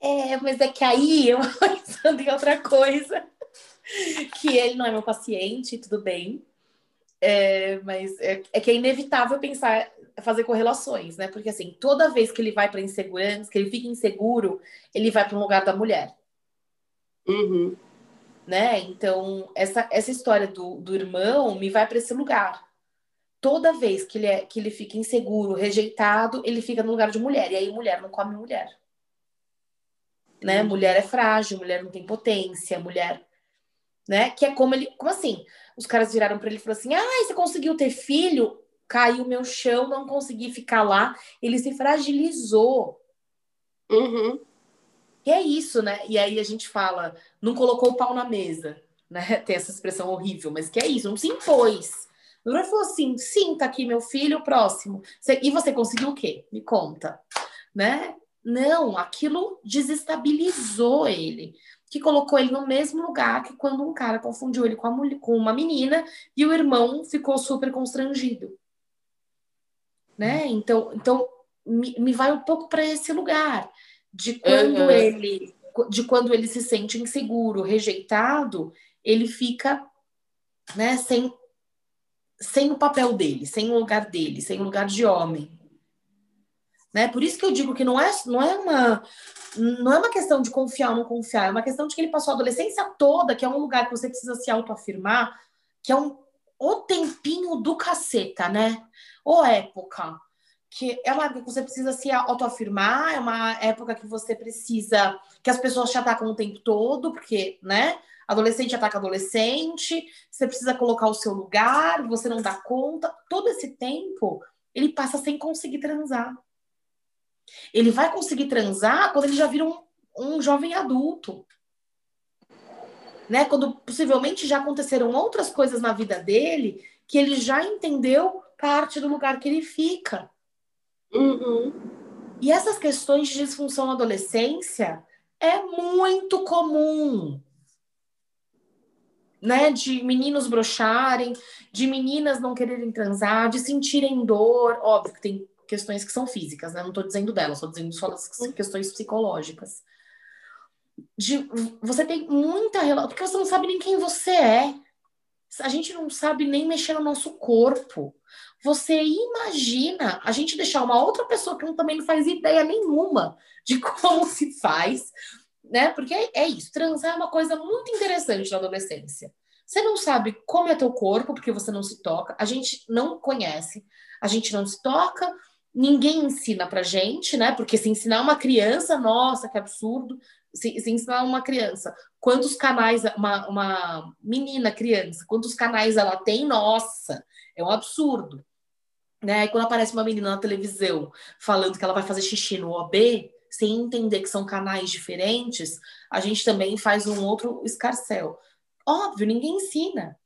É, 0.01 0.39
mas 0.39 0.59
é 0.59 0.69
que 0.69 0.83
aí 0.83 1.29
eu 1.29 1.39
pensando 1.61 2.23
em 2.23 2.31
outra 2.31 2.57
coisa, 2.59 3.23
que 4.41 4.57
ele 4.57 4.77
não 4.77 4.87
é 4.87 4.91
meu 4.91 5.03
paciente, 5.03 5.77
tudo 5.77 6.01
bem, 6.01 6.43
é, 7.21 7.79
mas 7.81 8.19
é, 8.21 8.43
é 8.55 8.59
que 8.59 8.71
é 8.71 8.75
inevitável 8.75 9.39
pensar 9.39 9.87
fazer 10.23 10.45
correlações, 10.45 11.19
né? 11.19 11.29
Porque 11.29 11.51
assim, 11.51 11.77
toda 11.79 12.09
vez 12.09 12.33
que 12.33 12.41
ele 12.41 12.53
vai 12.53 12.71
para 12.71 12.81
insegurança, 12.81 13.51
que 13.51 13.59
ele 13.59 13.71
fica 13.71 13.87
inseguro, 13.87 14.63
ele 14.95 15.11
vai 15.11 15.29
para 15.29 15.37
um 15.37 15.41
lugar 15.41 15.63
da 15.63 15.77
mulher. 15.77 16.17
Uhum. 17.29 17.77
Né? 18.47 18.81
Então, 18.81 19.51
essa, 19.55 19.87
essa 19.93 20.11
história 20.11 20.47
do, 20.47 20.77
do 20.77 20.95
irmão 20.95 21.55
me 21.59 21.69
vai 21.69 21.87
para 21.87 21.99
esse 21.99 22.15
lugar. 22.15 22.70
Toda 23.41 23.73
vez 23.73 24.05
que 24.05 24.19
ele, 24.19 24.27
é, 24.27 24.45
que 24.45 24.61
ele 24.61 24.71
fica 24.71 24.99
inseguro, 24.99 25.55
rejeitado, 25.55 26.43
ele 26.45 26.61
fica 26.61 26.83
no 26.83 26.91
lugar 26.91 27.11
de 27.11 27.19
mulher. 27.19 27.51
E 27.51 27.57
aí, 27.57 27.71
mulher 27.71 28.03
não 28.03 28.11
come 28.11 28.37
mulher. 28.37 28.69
Né? 30.43 30.63
Uhum. 30.63 30.69
Mulher 30.69 30.97
é 30.97 31.03
frágil, 31.03 31.59
mulher 31.59 31.83
não 31.83 31.91
tem 31.91 32.05
potência, 32.05 32.79
mulher. 32.79 33.27
Né? 34.09 34.31
Que 34.31 34.47
é 34.47 34.55
como 34.55 34.75
ele. 34.75 34.87
Como 34.99 35.11
assim? 35.11 35.45
Os 35.77 35.87
caras 35.87 36.13
viraram 36.13 36.39
para 36.39 36.49
ele 36.49 36.57
e 36.57 36.59
falaram 36.59 36.79
assim: 36.79 36.95
ah, 36.95 37.25
você 37.27 37.35
conseguiu 37.35 37.77
ter 37.77 37.91
filho? 37.91 38.61
caiu 38.91 39.25
meu 39.25 39.45
chão, 39.45 39.89
não 39.89 40.05
consegui 40.05 40.53
ficar 40.53 40.83
lá. 40.83 41.15
Ele 41.41 41.61
se 41.61 41.77
fragilizou. 41.77 43.01
Uhum. 43.89 44.41
E 45.25 45.31
é 45.31 45.41
isso, 45.41 45.81
né? 45.81 46.01
E 46.09 46.19
aí 46.19 46.41
a 46.41 46.43
gente 46.43 46.69
fala, 46.69 47.15
não 47.41 47.55
colocou 47.55 47.91
o 47.91 47.97
pau 47.97 48.13
na 48.13 48.25
mesa, 48.25 48.83
né? 49.09 49.37
Tem 49.47 49.55
essa 49.55 49.71
expressão 49.71 50.09
horrível, 50.09 50.51
mas 50.51 50.69
que 50.69 50.81
é 50.81 50.89
isso, 50.89 51.09
não 51.09 51.17
se 51.17 51.29
impôs. 51.29 52.09
Não 52.45 52.65
falou 52.65 52.81
assim, 52.81 53.17
sim, 53.19 53.57
tá 53.57 53.67
aqui 53.67 53.85
meu 53.85 54.01
filho, 54.01 54.43
próximo. 54.43 55.03
E 55.43 55.51
você 55.51 55.73
conseguiu 55.73 56.11
o 56.11 56.15
quê? 56.15 56.47
Me 56.51 56.63
conta, 56.63 57.21
né? 57.75 58.15
Não, 58.43 58.97
aquilo 58.97 59.61
desestabilizou 59.63 61.07
ele, 61.07 61.55
que 61.91 62.01
colocou 62.01 62.39
ele 62.39 62.51
no 62.51 62.67
mesmo 62.67 63.03
lugar 63.03 63.43
que 63.43 63.55
quando 63.55 63.87
um 63.87 63.93
cara 63.93 64.19
confundiu 64.19 64.65
ele 64.65 64.77
com, 64.77 64.87
a, 64.87 65.19
com 65.21 65.37
uma 65.37 65.53
menina 65.53 66.05
e 66.35 66.47
o 66.47 66.53
irmão 66.53 67.05
ficou 67.05 67.37
super 67.37 67.71
constrangido 67.71 68.59
né? 70.21 70.47
Então, 70.49 70.93
então 70.93 71.27
me, 71.67 71.95
me 71.99 72.13
vai 72.13 72.31
um 72.31 72.41
pouco 72.41 72.69
para 72.69 72.85
esse 72.85 73.11
lugar 73.11 73.71
de 74.13 74.35
quando 74.35 74.81
uhum. 74.81 74.91
ele 74.91 75.55
de 75.89 76.05
quando 76.05 76.35
ele 76.35 76.47
se 76.47 76.61
sente 76.61 77.01
inseguro, 77.01 77.63
rejeitado, 77.63 78.71
ele 79.03 79.27
fica, 79.27 79.83
né, 80.75 80.97
sem 80.97 81.33
sem 82.41 82.71
o 82.71 82.79
papel 82.79 83.13
dele, 83.13 83.47
sem 83.47 83.71
o 83.71 83.79
lugar 83.79 84.07
dele, 84.07 84.41
sem 84.41 84.61
o 84.61 84.65
lugar 84.65 84.87
de 84.87 85.05
homem. 85.05 85.51
Né? 86.93 87.07
Por 87.07 87.23
isso 87.23 87.39
que 87.39 87.45
eu 87.45 87.53
digo 87.53 87.75
que 87.75 87.85
não 87.85 88.01
é, 88.01 88.11
não 88.27 88.43
é 88.43 88.55
uma 88.57 89.03
não 89.57 89.93
é 89.93 89.99
uma 89.99 90.11
questão 90.11 90.41
de 90.41 90.51
confiar 90.51 90.91
ou 90.91 90.97
não 90.97 91.05
confiar, 91.05 91.49
é 91.49 91.51
uma 91.51 91.63
questão 91.63 91.89
de 91.89 91.95
que 91.95 92.01
ele 92.01 92.11
passou 92.11 92.33
a 92.33 92.35
adolescência 92.35 92.85
toda, 92.97 93.35
que 93.35 93.45
é 93.45 93.49
um 93.49 93.59
lugar 93.59 93.87
que 93.87 93.97
você 93.97 94.09
precisa 94.09 94.37
se 94.37 94.49
autoafirmar, 94.51 95.37
que 95.83 95.91
é 95.91 95.97
um 95.97 96.19
o 96.61 96.75
tempinho 96.83 97.57
do 97.57 97.75
caceta, 97.75 98.49
né? 98.49 98.85
Ou 99.25 99.45
época. 99.45 100.21
Que 100.69 101.01
é 101.05 101.13
uma 101.13 101.25
época 101.25 101.41
que 101.41 101.51
você 101.51 101.63
precisa 101.63 101.93
se 101.93 102.11
autoafirmar, 102.11 103.15
é 103.15 103.19
uma 103.19 103.53
época 103.63 103.95
que 103.95 104.07
você 104.07 104.37
precisa 104.37 105.19
que 105.43 105.49
as 105.49 105.59
pessoas 105.59 105.91
te 105.91 105.97
atacam 105.97 106.29
o 106.29 106.37
tempo 106.37 106.61
todo, 106.61 107.13
porque, 107.13 107.59
né? 107.63 107.99
Adolescente 108.31 108.77
ataca 108.77 108.97
adolescente, 108.97 110.07
você 110.31 110.47
precisa 110.47 110.73
colocar 110.73 111.09
o 111.09 111.15
seu 111.15 111.33
lugar, 111.33 112.07
você 112.07 112.29
não 112.29 112.41
dá 112.41 112.55
conta. 112.55 113.13
Todo 113.29 113.49
esse 113.49 113.73
tempo 113.73 114.41
ele 114.73 114.91
passa 114.91 115.19
sem 115.19 115.37
conseguir 115.37 115.81
transar. 115.81 116.39
Ele 117.75 117.91
vai 117.91 118.13
conseguir 118.13 118.47
transar 118.47 119.13
quando 119.13 119.25
ele 119.25 119.35
já 119.37 119.49
vira 119.49 119.65
um, 119.65 119.83
um 120.17 120.41
jovem 120.41 120.75
adulto. 120.75 121.45
Né? 123.29 123.45
Quando 123.47 123.75
possivelmente 123.75 124.47
já 124.47 124.59
aconteceram 124.59 125.11
outras 125.11 125.51
coisas 125.51 125.83
na 125.83 125.93
vida 125.93 126.21
dele 126.21 126.89
que 127.09 127.19
ele 127.19 127.35
já 127.35 127.65
entendeu 127.65 128.45
parte 128.57 129.01
do 129.01 129.09
lugar 129.09 129.41
que 129.41 129.49
ele 129.49 129.63
fica. 129.63 130.31
Uhum. 131.13 131.73
E 132.41 132.53
essas 132.53 132.79
questões 132.79 133.27
de 133.27 133.39
disfunção 133.39 133.89
na 133.89 133.95
adolescência 133.95 135.05
é 135.41 135.61
muito 135.63 136.45
comum. 136.45 137.41
Né, 139.43 139.71
de 139.73 140.03
meninos 140.03 140.47
brocharem, 140.47 141.33
de 141.73 141.87
meninas 141.87 142.41
não 142.41 142.55
quererem 142.55 142.93
transar, 142.93 143.49
de 143.49 143.59
sentirem 143.59 144.25
dor. 144.27 144.79
Óbvio 144.83 145.15
que 145.15 145.21
tem 145.23 145.49
questões 145.67 146.05
que 146.05 146.13
são 146.13 146.27
físicas, 146.27 146.75
né? 146.75 146.83
Não 146.83 146.89
estou 146.89 147.07
dizendo 147.07 147.33
delas, 147.33 147.59
estou 147.59 147.71
dizendo 147.71 147.93
só 147.95 148.09
das 148.09 148.29
questões 148.55 148.93
psicológicas. 148.93 149.83
De, 151.17 151.49
você 151.81 152.05
tem 152.05 152.29
muita 152.29 152.83
relação, 152.83 153.09
porque 153.09 153.27
você 153.27 153.37
não 153.37 153.47
sabe 153.47 153.69
nem 153.69 153.79
quem 153.79 153.97
você 153.99 154.33
é. 154.33 154.75
A 155.61 155.69
gente 155.69 155.93
não 155.93 156.11
sabe 156.11 156.45
nem 156.45 156.67
mexer 156.67 156.95
no 156.95 157.01
nosso 157.01 157.35
corpo. 157.39 158.15
Você 158.65 159.01
imagina 159.01 160.21
a 160.25 160.33
gente 160.33 160.57
deixar 160.57 160.83
uma 160.83 161.03
outra 161.03 161.25
pessoa 161.25 161.57
que 161.57 161.73
também 161.75 161.99
não 161.99 162.05
faz 162.05 162.27
ideia 162.27 162.65
nenhuma 162.65 163.39
de 163.65 163.79
como 163.81 164.27
se 164.27 164.59
faz, 164.61 165.13
né? 165.71 165.91
Porque 165.91 166.13
é, 166.13 166.31
é 166.35 166.49
isso, 166.49 166.73
transar 166.73 167.15
é 167.15 167.17
uma 167.17 167.31
coisa 167.31 167.57
muito 167.57 167.91
interessante 167.93 168.51
na 168.51 168.59
adolescência. 168.59 169.33
Você 169.65 169.81
não 169.83 169.97
sabe 169.97 170.37
como 170.47 170.69
é 170.69 170.75
teu 170.75 170.93
corpo, 170.93 171.33
porque 171.33 171.53
você 171.53 171.71
não 171.71 171.83
se 171.83 172.03
toca, 172.03 172.35
a 172.39 172.45
gente 172.45 172.85
não 172.89 173.21
conhece, 173.21 173.85
a 174.21 174.27
gente 174.27 174.53
não 174.53 174.67
se 174.67 174.83
toca, 174.83 175.33
ninguém 175.73 176.25
ensina 176.25 176.67
pra 176.67 176.83
gente, 176.83 177.37
né? 177.37 177.53
Porque 177.53 177.79
se 177.79 177.89
ensinar 177.89 178.21
uma 178.21 178.35
criança, 178.35 178.99
nossa, 178.99 179.49
que 179.49 179.57
absurdo. 179.57 180.19
Se, 180.53 180.81
se 180.81 180.91
ensinar 180.91 181.23
uma 181.23 181.43
criança, 181.43 181.95
quantos 182.19 182.57
canais, 182.57 183.05
uma, 183.17 183.49
uma 183.49 184.15
menina 184.21 184.73
criança, 184.73 185.25
quantos 185.29 185.55
canais 185.55 185.97
ela 185.97 186.17
tem, 186.17 186.45
nossa, 186.45 187.25
é 187.57 187.63
um 187.63 187.71
absurdo. 187.71 188.45
Né? 189.23 189.45
E 189.45 189.49
quando 189.49 189.65
aparece 189.65 189.93
uma 189.93 190.03
menina 190.03 190.31
na 190.31 190.39
televisão 190.39 191.13
falando 191.39 191.79
que 191.79 191.85
ela 191.85 191.95
vai 191.95 192.03
fazer 192.03 192.23
xixi 192.23 192.59
no 192.59 192.73
OB, 192.73 193.31
sem 193.51 193.81
entender 193.81 194.21
que 194.21 194.29
são 194.29 194.47
canais 194.47 194.91
diferentes, 194.91 195.79
a 196.11 196.21
gente 196.21 196.45
também 196.45 196.77
faz 196.77 197.07
um 197.07 197.25
outro 197.25 197.63
escarcel. 197.65 198.39
Óbvio, 198.87 199.27
ninguém 199.27 199.57
ensina. 199.57 200.17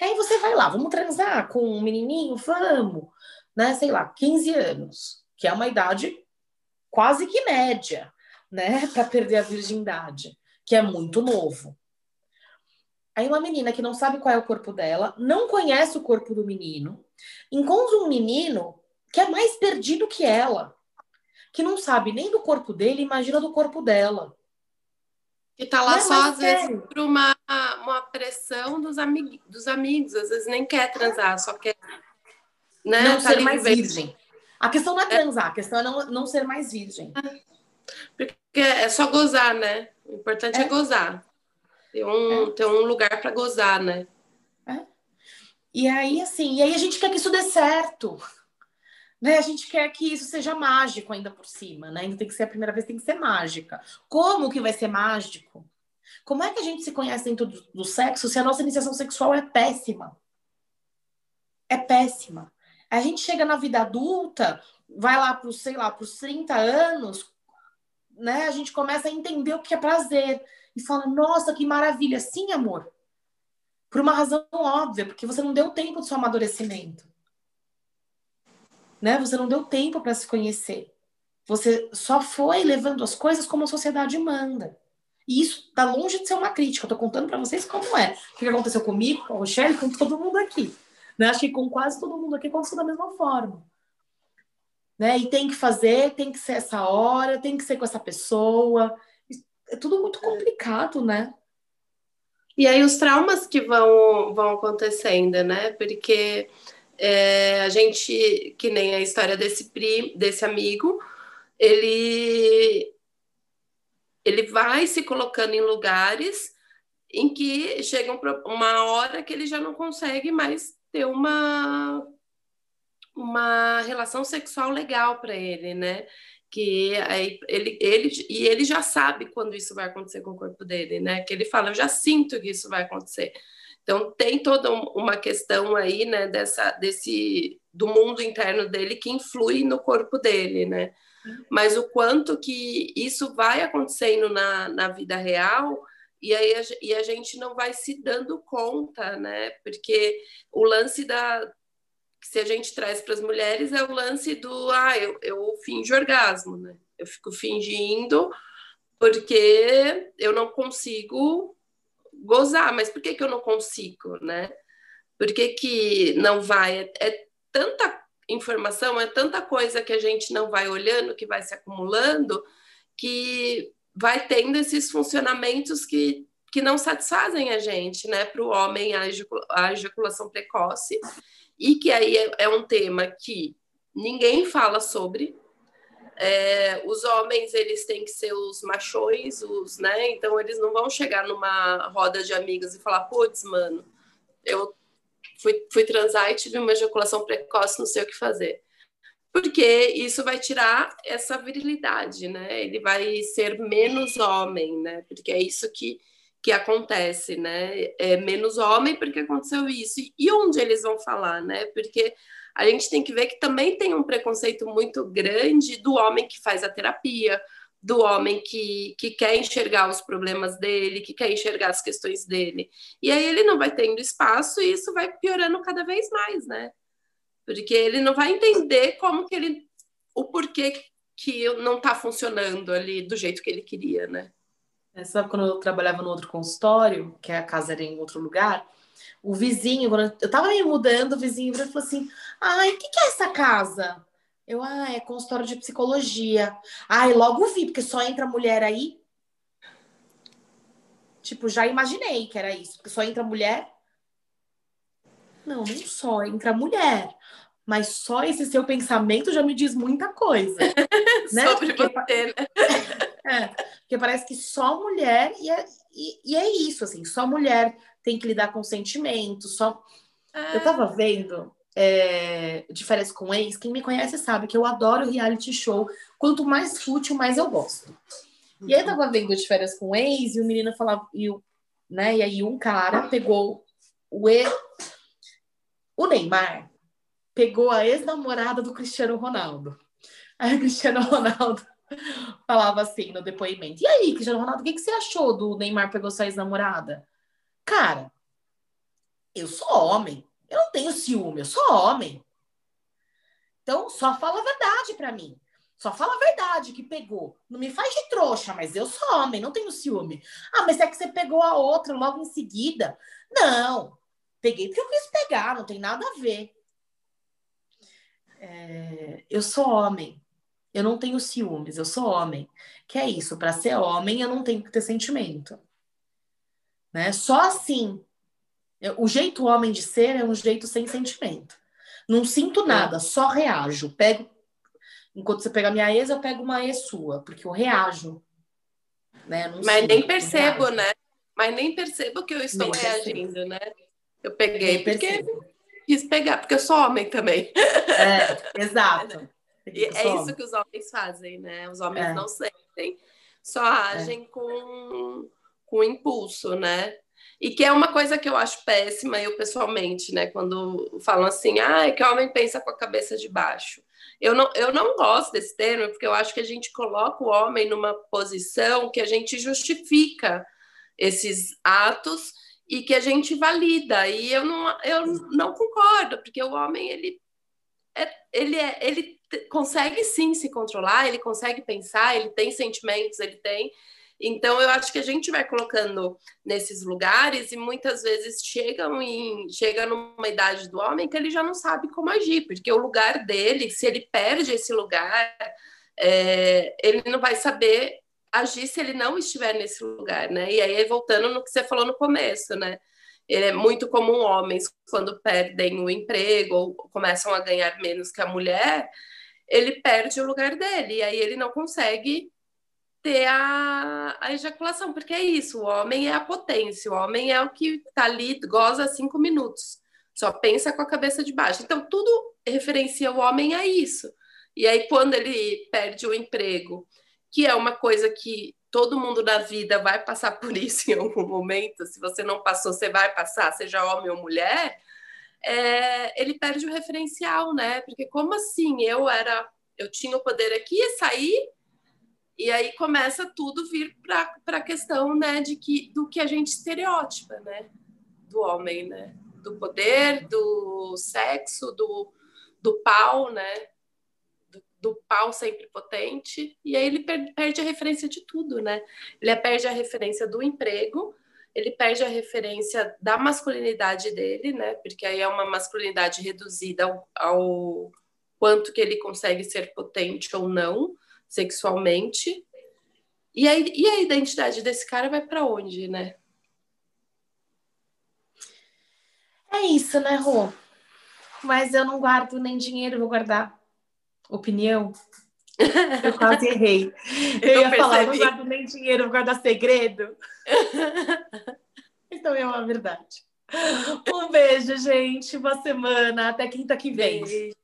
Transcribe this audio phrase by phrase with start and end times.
[0.00, 2.36] Aí você vai lá, vamos transar com um menininho?
[2.36, 3.08] Vamos
[3.54, 6.16] né, sei lá, 15 anos, que é uma idade
[6.90, 8.12] quase que média,
[8.50, 11.76] né, para perder a virgindade, que é muito novo.
[13.16, 16.34] Aí uma menina que não sabe qual é o corpo dela, não conhece o corpo
[16.34, 17.04] do menino,
[17.50, 18.80] encontra um menino
[19.12, 20.73] que é mais perdido que ela,
[21.54, 24.36] que não sabe nem do corpo dele, imagina do corpo dela.
[25.56, 26.66] Que tá lá é só, às sério.
[26.66, 27.36] vezes, por uma,
[27.80, 31.76] uma pressão dos, amig dos amigos, às vezes nem quer transar, só quer
[32.84, 33.02] né?
[33.02, 34.16] Não tá ser mais virgem.
[34.58, 37.12] A questão não é transar, a questão é não, não ser mais virgem.
[38.16, 39.90] Porque é só gozar, né?
[40.04, 41.24] O importante é, é gozar.
[41.92, 42.50] Ter um, é.
[42.50, 44.08] ter um lugar para gozar, né?
[44.66, 44.80] É.
[45.72, 48.20] E aí, assim, e aí a gente quer que isso dê certo.
[49.24, 49.38] Né?
[49.38, 52.02] A gente quer que isso seja mágico ainda por cima, né?
[52.02, 53.80] Ainda tem que ser a primeira vez, tem que ser mágica.
[54.06, 55.66] Como que vai ser mágico?
[56.26, 58.92] Como é que a gente se conhece dentro do, do sexo se a nossa iniciação
[58.92, 60.14] sexual é péssima?
[61.70, 62.52] É péssima.
[62.90, 66.54] A gente chega na vida adulta, vai lá para os, sei lá, para os 30
[66.54, 67.32] anos,
[68.10, 68.46] né?
[68.46, 70.44] A gente começa a entender o que é prazer
[70.76, 72.20] e fala: "Nossa, que maravilha".
[72.20, 72.92] Sim, amor.
[73.88, 77.13] Por uma razão óbvia, porque você não deu tempo do seu amadurecimento.
[79.04, 79.18] Né?
[79.18, 80.90] Você não deu tempo para se conhecer.
[81.44, 84.78] Você só foi levando as coisas como a sociedade manda.
[85.28, 86.86] E isso tá longe de ser uma crítica.
[86.86, 88.16] Eu tô contando para vocês como é.
[88.34, 90.74] O que aconteceu comigo, com a Rochelle, com todo mundo aqui.
[91.18, 91.28] Né?
[91.28, 93.62] Acho que com quase todo mundo aqui aconteceu da mesma forma.
[94.98, 95.18] Né?
[95.18, 98.96] E tem que fazer, tem que ser essa hora, tem que ser com essa pessoa.
[99.68, 101.34] É tudo muito complicado, né?
[102.56, 105.72] E aí os traumas que vão, vão acontecendo, né?
[105.72, 106.48] Porque
[106.98, 111.00] é, a gente, que nem a história desse primo, desse amigo,
[111.58, 112.92] ele
[114.24, 116.54] ele vai se colocando em lugares
[117.12, 122.06] em que chega uma hora que ele já não consegue mais ter uma
[123.14, 126.06] uma relação sexual legal para ele, né?
[126.50, 130.64] Que aí ele, ele e ele já sabe quando isso vai acontecer com o corpo
[130.64, 131.22] dele, né?
[131.22, 133.32] Que ele fala, eu já sinto que isso vai acontecer.
[133.84, 136.26] Então tem toda uma questão aí, né?
[136.26, 140.94] Dessa desse do mundo interno dele que influi no corpo dele, né?
[141.50, 145.82] Mas o quanto que isso vai acontecendo na, na vida real
[146.20, 149.50] e aí a, e a gente não vai se dando conta, né?
[149.62, 150.18] Porque
[150.50, 151.46] o lance da
[152.20, 155.54] que se a gente traz para as mulheres é o lance do ah, eu, eu
[155.62, 156.74] finjo orgasmo, né?
[156.98, 158.30] Eu fico fingindo
[158.98, 161.53] porque eu não consigo
[162.24, 164.50] gozar, mas por que, que eu não consigo, né?
[165.18, 166.78] Por que, que não vai?
[166.78, 171.42] É, é tanta informação, é tanta coisa que a gente não vai olhando, que vai
[171.42, 172.42] se acumulando,
[172.96, 178.24] que vai tendo esses funcionamentos que, que não satisfazem a gente, né?
[178.24, 179.02] Para o homem, a,
[179.50, 180.98] a ejaculação precoce,
[181.58, 183.54] e que aí é, é um tema que
[183.94, 185.36] ninguém fala sobre,
[186.16, 190.10] É, os homens eles têm que ser os machões, os, né?
[190.10, 193.84] Então eles não vão chegar numa roda de amigas e falar, putz, mano,
[194.44, 194.74] eu
[195.42, 198.62] fui, fui transar e tive uma ejaculação precoce, não sei o que fazer.
[199.32, 202.62] Porque isso vai tirar essa virilidade, né?
[202.64, 205.04] Ele vai ser menos homem, né?
[205.08, 205.98] Porque é isso que,
[206.40, 207.92] que acontece, né?
[207.98, 210.00] É menos homem porque aconteceu isso.
[210.16, 211.66] E onde eles vão falar, né?
[211.66, 212.14] Porque
[212.54, 216.40] a gente tem que ver que também tem um preconceito muito grande do homem que
[216.40, 217.40] faz a terapia,
[217.82, 222.70] do homem que, que quer enxergar os problemas dele, que quer enxergar as questões dele.
[223.02, 226.70] E aí ele não vai tendo espaço e isso vai piorando cada vez mais, né?
[227.44, 229.68] Porque ele não vai entender como que ele.
[230.14, 230.82] o porquê
[231.16, 234.32] que não está funcionando ali do jeito que ele queria, né?
[234.94, 238.66] É, sabe quando eu trabalhava no outro consultório, que a casa era em outro lugar,
[239.22, 242.08] o vizinho, quando eu tava me mudando, o vizinho falou assim:
[242.44, 244.04] ai, o que, que é essa casa?
[244.46, 246.56] Eu, ah, é consultório de psicologia.
[246.88, 249.00] Ai, logo vi, porque só entra mulher aí.
[251.22, 253.72] Tipo, já imaginei que era isso, porque só entra mulher.
[255.46, 257.08] Não, não só entra mulher.
[257.64, 260.54] Mas só esse seu pensamento já me diz muita coisa.
[261.32, 261.46] né?
[261.48, 262.34] Sobre porque, você, né?
[263.26, 263.48] É,
[263.80, 268.18] porque parece que só mulher, e é, e, e é isso, assim, só mulher tem
[268.18, 269.82] que lidar com sentimentos, só.
[270.52, 275.10] Eu tava vendo é, de férias com ex, quem me conhece sabe que eu adoro
[275.10, 275.88] reality show.
[276.18, 277.96] Quanto mais fútil, mais eu gosto.
[278.66, 281.42] E aí eu tava vendo de férias com ex, e o menino falava, e, o,
[281.90, 283.64] né, e aí um cara pegou
[284.10, 284.44] o e,
[285.96, 286.70] o Neymar
[287.34, 289.76] pegou a ex-namorada do Cristiano Ronaldo.
[290.38, 291.66] Aí o Cristiano Ronaldo
[292.46, 295.90] falava assim no depoimento: E aí, Cristiano Ronaldo, o que, que você achou do Neymar
[295.90, 297.06] pegou sua ex-namorada?
[297.64, 298.10] Cara,
[299.34, 300.24] eu sou homem.
[300.54, 302.24] Eu não tenho ciúme, eu sou homem.
[303.62, 305.38] Então, só fala a verdade para mim.
[305.76, 307.36] Só fala a verdade que pegou.
[307.50, 310.22] Não me faz de trouxa, mas eu sou homem, não tenho ciúme.
[310.54, 312.96] Ah, mas é que você pegou a outra logo em seguida.
[313.30, 313.98] Não.
[314.40, 316.54] Peguei porque eu quis pegar, não tem nada a ver.
[318.38, 320.22] É, eu sou homem.
[320.72, 322.48] Eu não tenho ciúmes, eu sou homem.
[322.86, 325.58] Que é isso, para ser homem eu não tenho que ter sentimento.
[326.92, 327.10] Né?
[327.12, 328.04] Só assim.
[328.96, 331.56] O jeito homem de ser é um jeito sem sentimento.
[332.08, 332.66] Não sinto é.
[332.66, 333.90] nada, só reajo.
[333.90, 334.28] Pego
[335.14, 338.22] enquanto você pega a minha ex, eu pego uma ex sua, porque eu reajo.
[339.26, 339.48] Né?
[339.48, 340.92] Não Mas nem percebo, né?
[341.36, 343.48] Mas nem percebo que eu estou nem reagindo, percebo.
[343.48, 343.60] né?
[344.22, 345.44] Eu peguei nem porque percebo.
[345.86, 347.52] quis pegar, porque eu sou homem também.
[347.54, 349.28] É, exato.
[349.66, 351.70] E é isso que os homens fazem, né?
[351.70, 352.12] Os homens é.
[352.12, 352.98] não sentem,
[353.42, 354.26] só agem é.
[354.26, 355.30] com,
[355.64, 356.98] com impulso, né?
[357.40, 360.26] E que é uma coisa que eu acho péssima, eu pessoalmente, né?
[360.28, 363.82] Quando falam assim, ah, é que o homem pensa com a cabeça de baixo.
[364.20, 367.28] Eu não, eu não gosto desse termo, porque eu acho que a gente coloca o
[367.28, 370.46] homem numa posição que a gente justifica
[370.96, 372.32] esses atos
[372.68, 374.08] e que a gente valida.
[374.08, 377.20] E eu não, eu não concordo, porque o homem, ele,
[377.94, 379.20] é, ele, é, ele
[379.50, 383.70] consegue sim se controlar, ele consegue pensar, ele tem sentimentos, ele tem.
[384.26, 389.48] Então, eu acho que a gente vai colocando nesses lugares e muitas vezes chegam em,
[389.50, 393.26] chega numa idade do homem que ele já não sabe como agir, porque o lugar
[393.26, 395.36] dele, se ele perde esse lugar,
[395.98, 397.98] é, ele não vai saber
[398.32, 400.50] agir se ele não estiver nesse lugar, né?
[400.50, 402.78] E aí, voltando no que você falou no começo, né?
[403.28, 408.26] É muito comum homens, quando perdem o emprego ou começam a ganhar menos que a
[408.26, 408.88] mulher,
[409.48, 412.30] ele perde o lugar dele, e aí ele não consegue
[413.04, 417.40] ter a, a ejaculação, porque é isso, o homem é a potência, o homem é
[417.42, 419.78] o que tá ali, goza cinco minutos,
[420.14, 421.62] só pensa com a cabeça de baixo.
[421.62, 424.10] Então, tudo referencia o homem a isso.
[424.56, 426.88] E aí, quando ele perde o emprego,
[427.30, 431.28] que é uma coisa que todo mundo na vida vai passar por isso em algum
[431.28, 434.80] momento, se você não passou, você vai passar, seja homem ou mulher,
[435.44, 437.82] é, ele perde o referencial, né?
[437.82, 441.52] Porque como assim eu era, eu tinha o poder aqui, sair
[442.38, 446.48] e aí começa tudo vir para a questão, né, de que do que a gente
[446.48, 447.70] estereótipa, né,
[448.28, 452.12] do homem, né, do poder, do sexo, do,
[452.60, 453.68] do pau, né,
[454.80, 456.58] do, pau sempre potente.
[456.64, 458.82] E aí ele per, perde a referência de tudo, né?
[459.20, 461.14] Ele perde a referência do emprego,
[461.54, 464.74] ele perde a referência da masculinidade dele, né?
[464.74, 467.92] Porque aí é uma masculinidade reduzida ao, ao
[468.38, 470.94] quanto que ele consegue ser potente ou não
[471.34, 472.46] sexualmente.
[473.34, 476.14] E a, e a identidade desse cara vai para onde, né?
[479.50, 480.52] É isso, né, Rô?
[481.42, 483.58] Mas eu não guardo nem dinheiro, vou guardar
[484.30, 484.92] opinião.
[486.02, 486.92] Eu quase errei.
[487.42, 487.76] Eu, eu ia percebi.
[487.76, 490.16] falar, não guardo nem dinheiro, guarda segredo.
[492.10, 493.24] então é uma verdade.
[494.12, 495.38] Um beijo, gente.
[495.38, 496.30] Boa semana.
[496.30, 497.22] Até quinta que vem.
[497.22, 497.54] Beijo.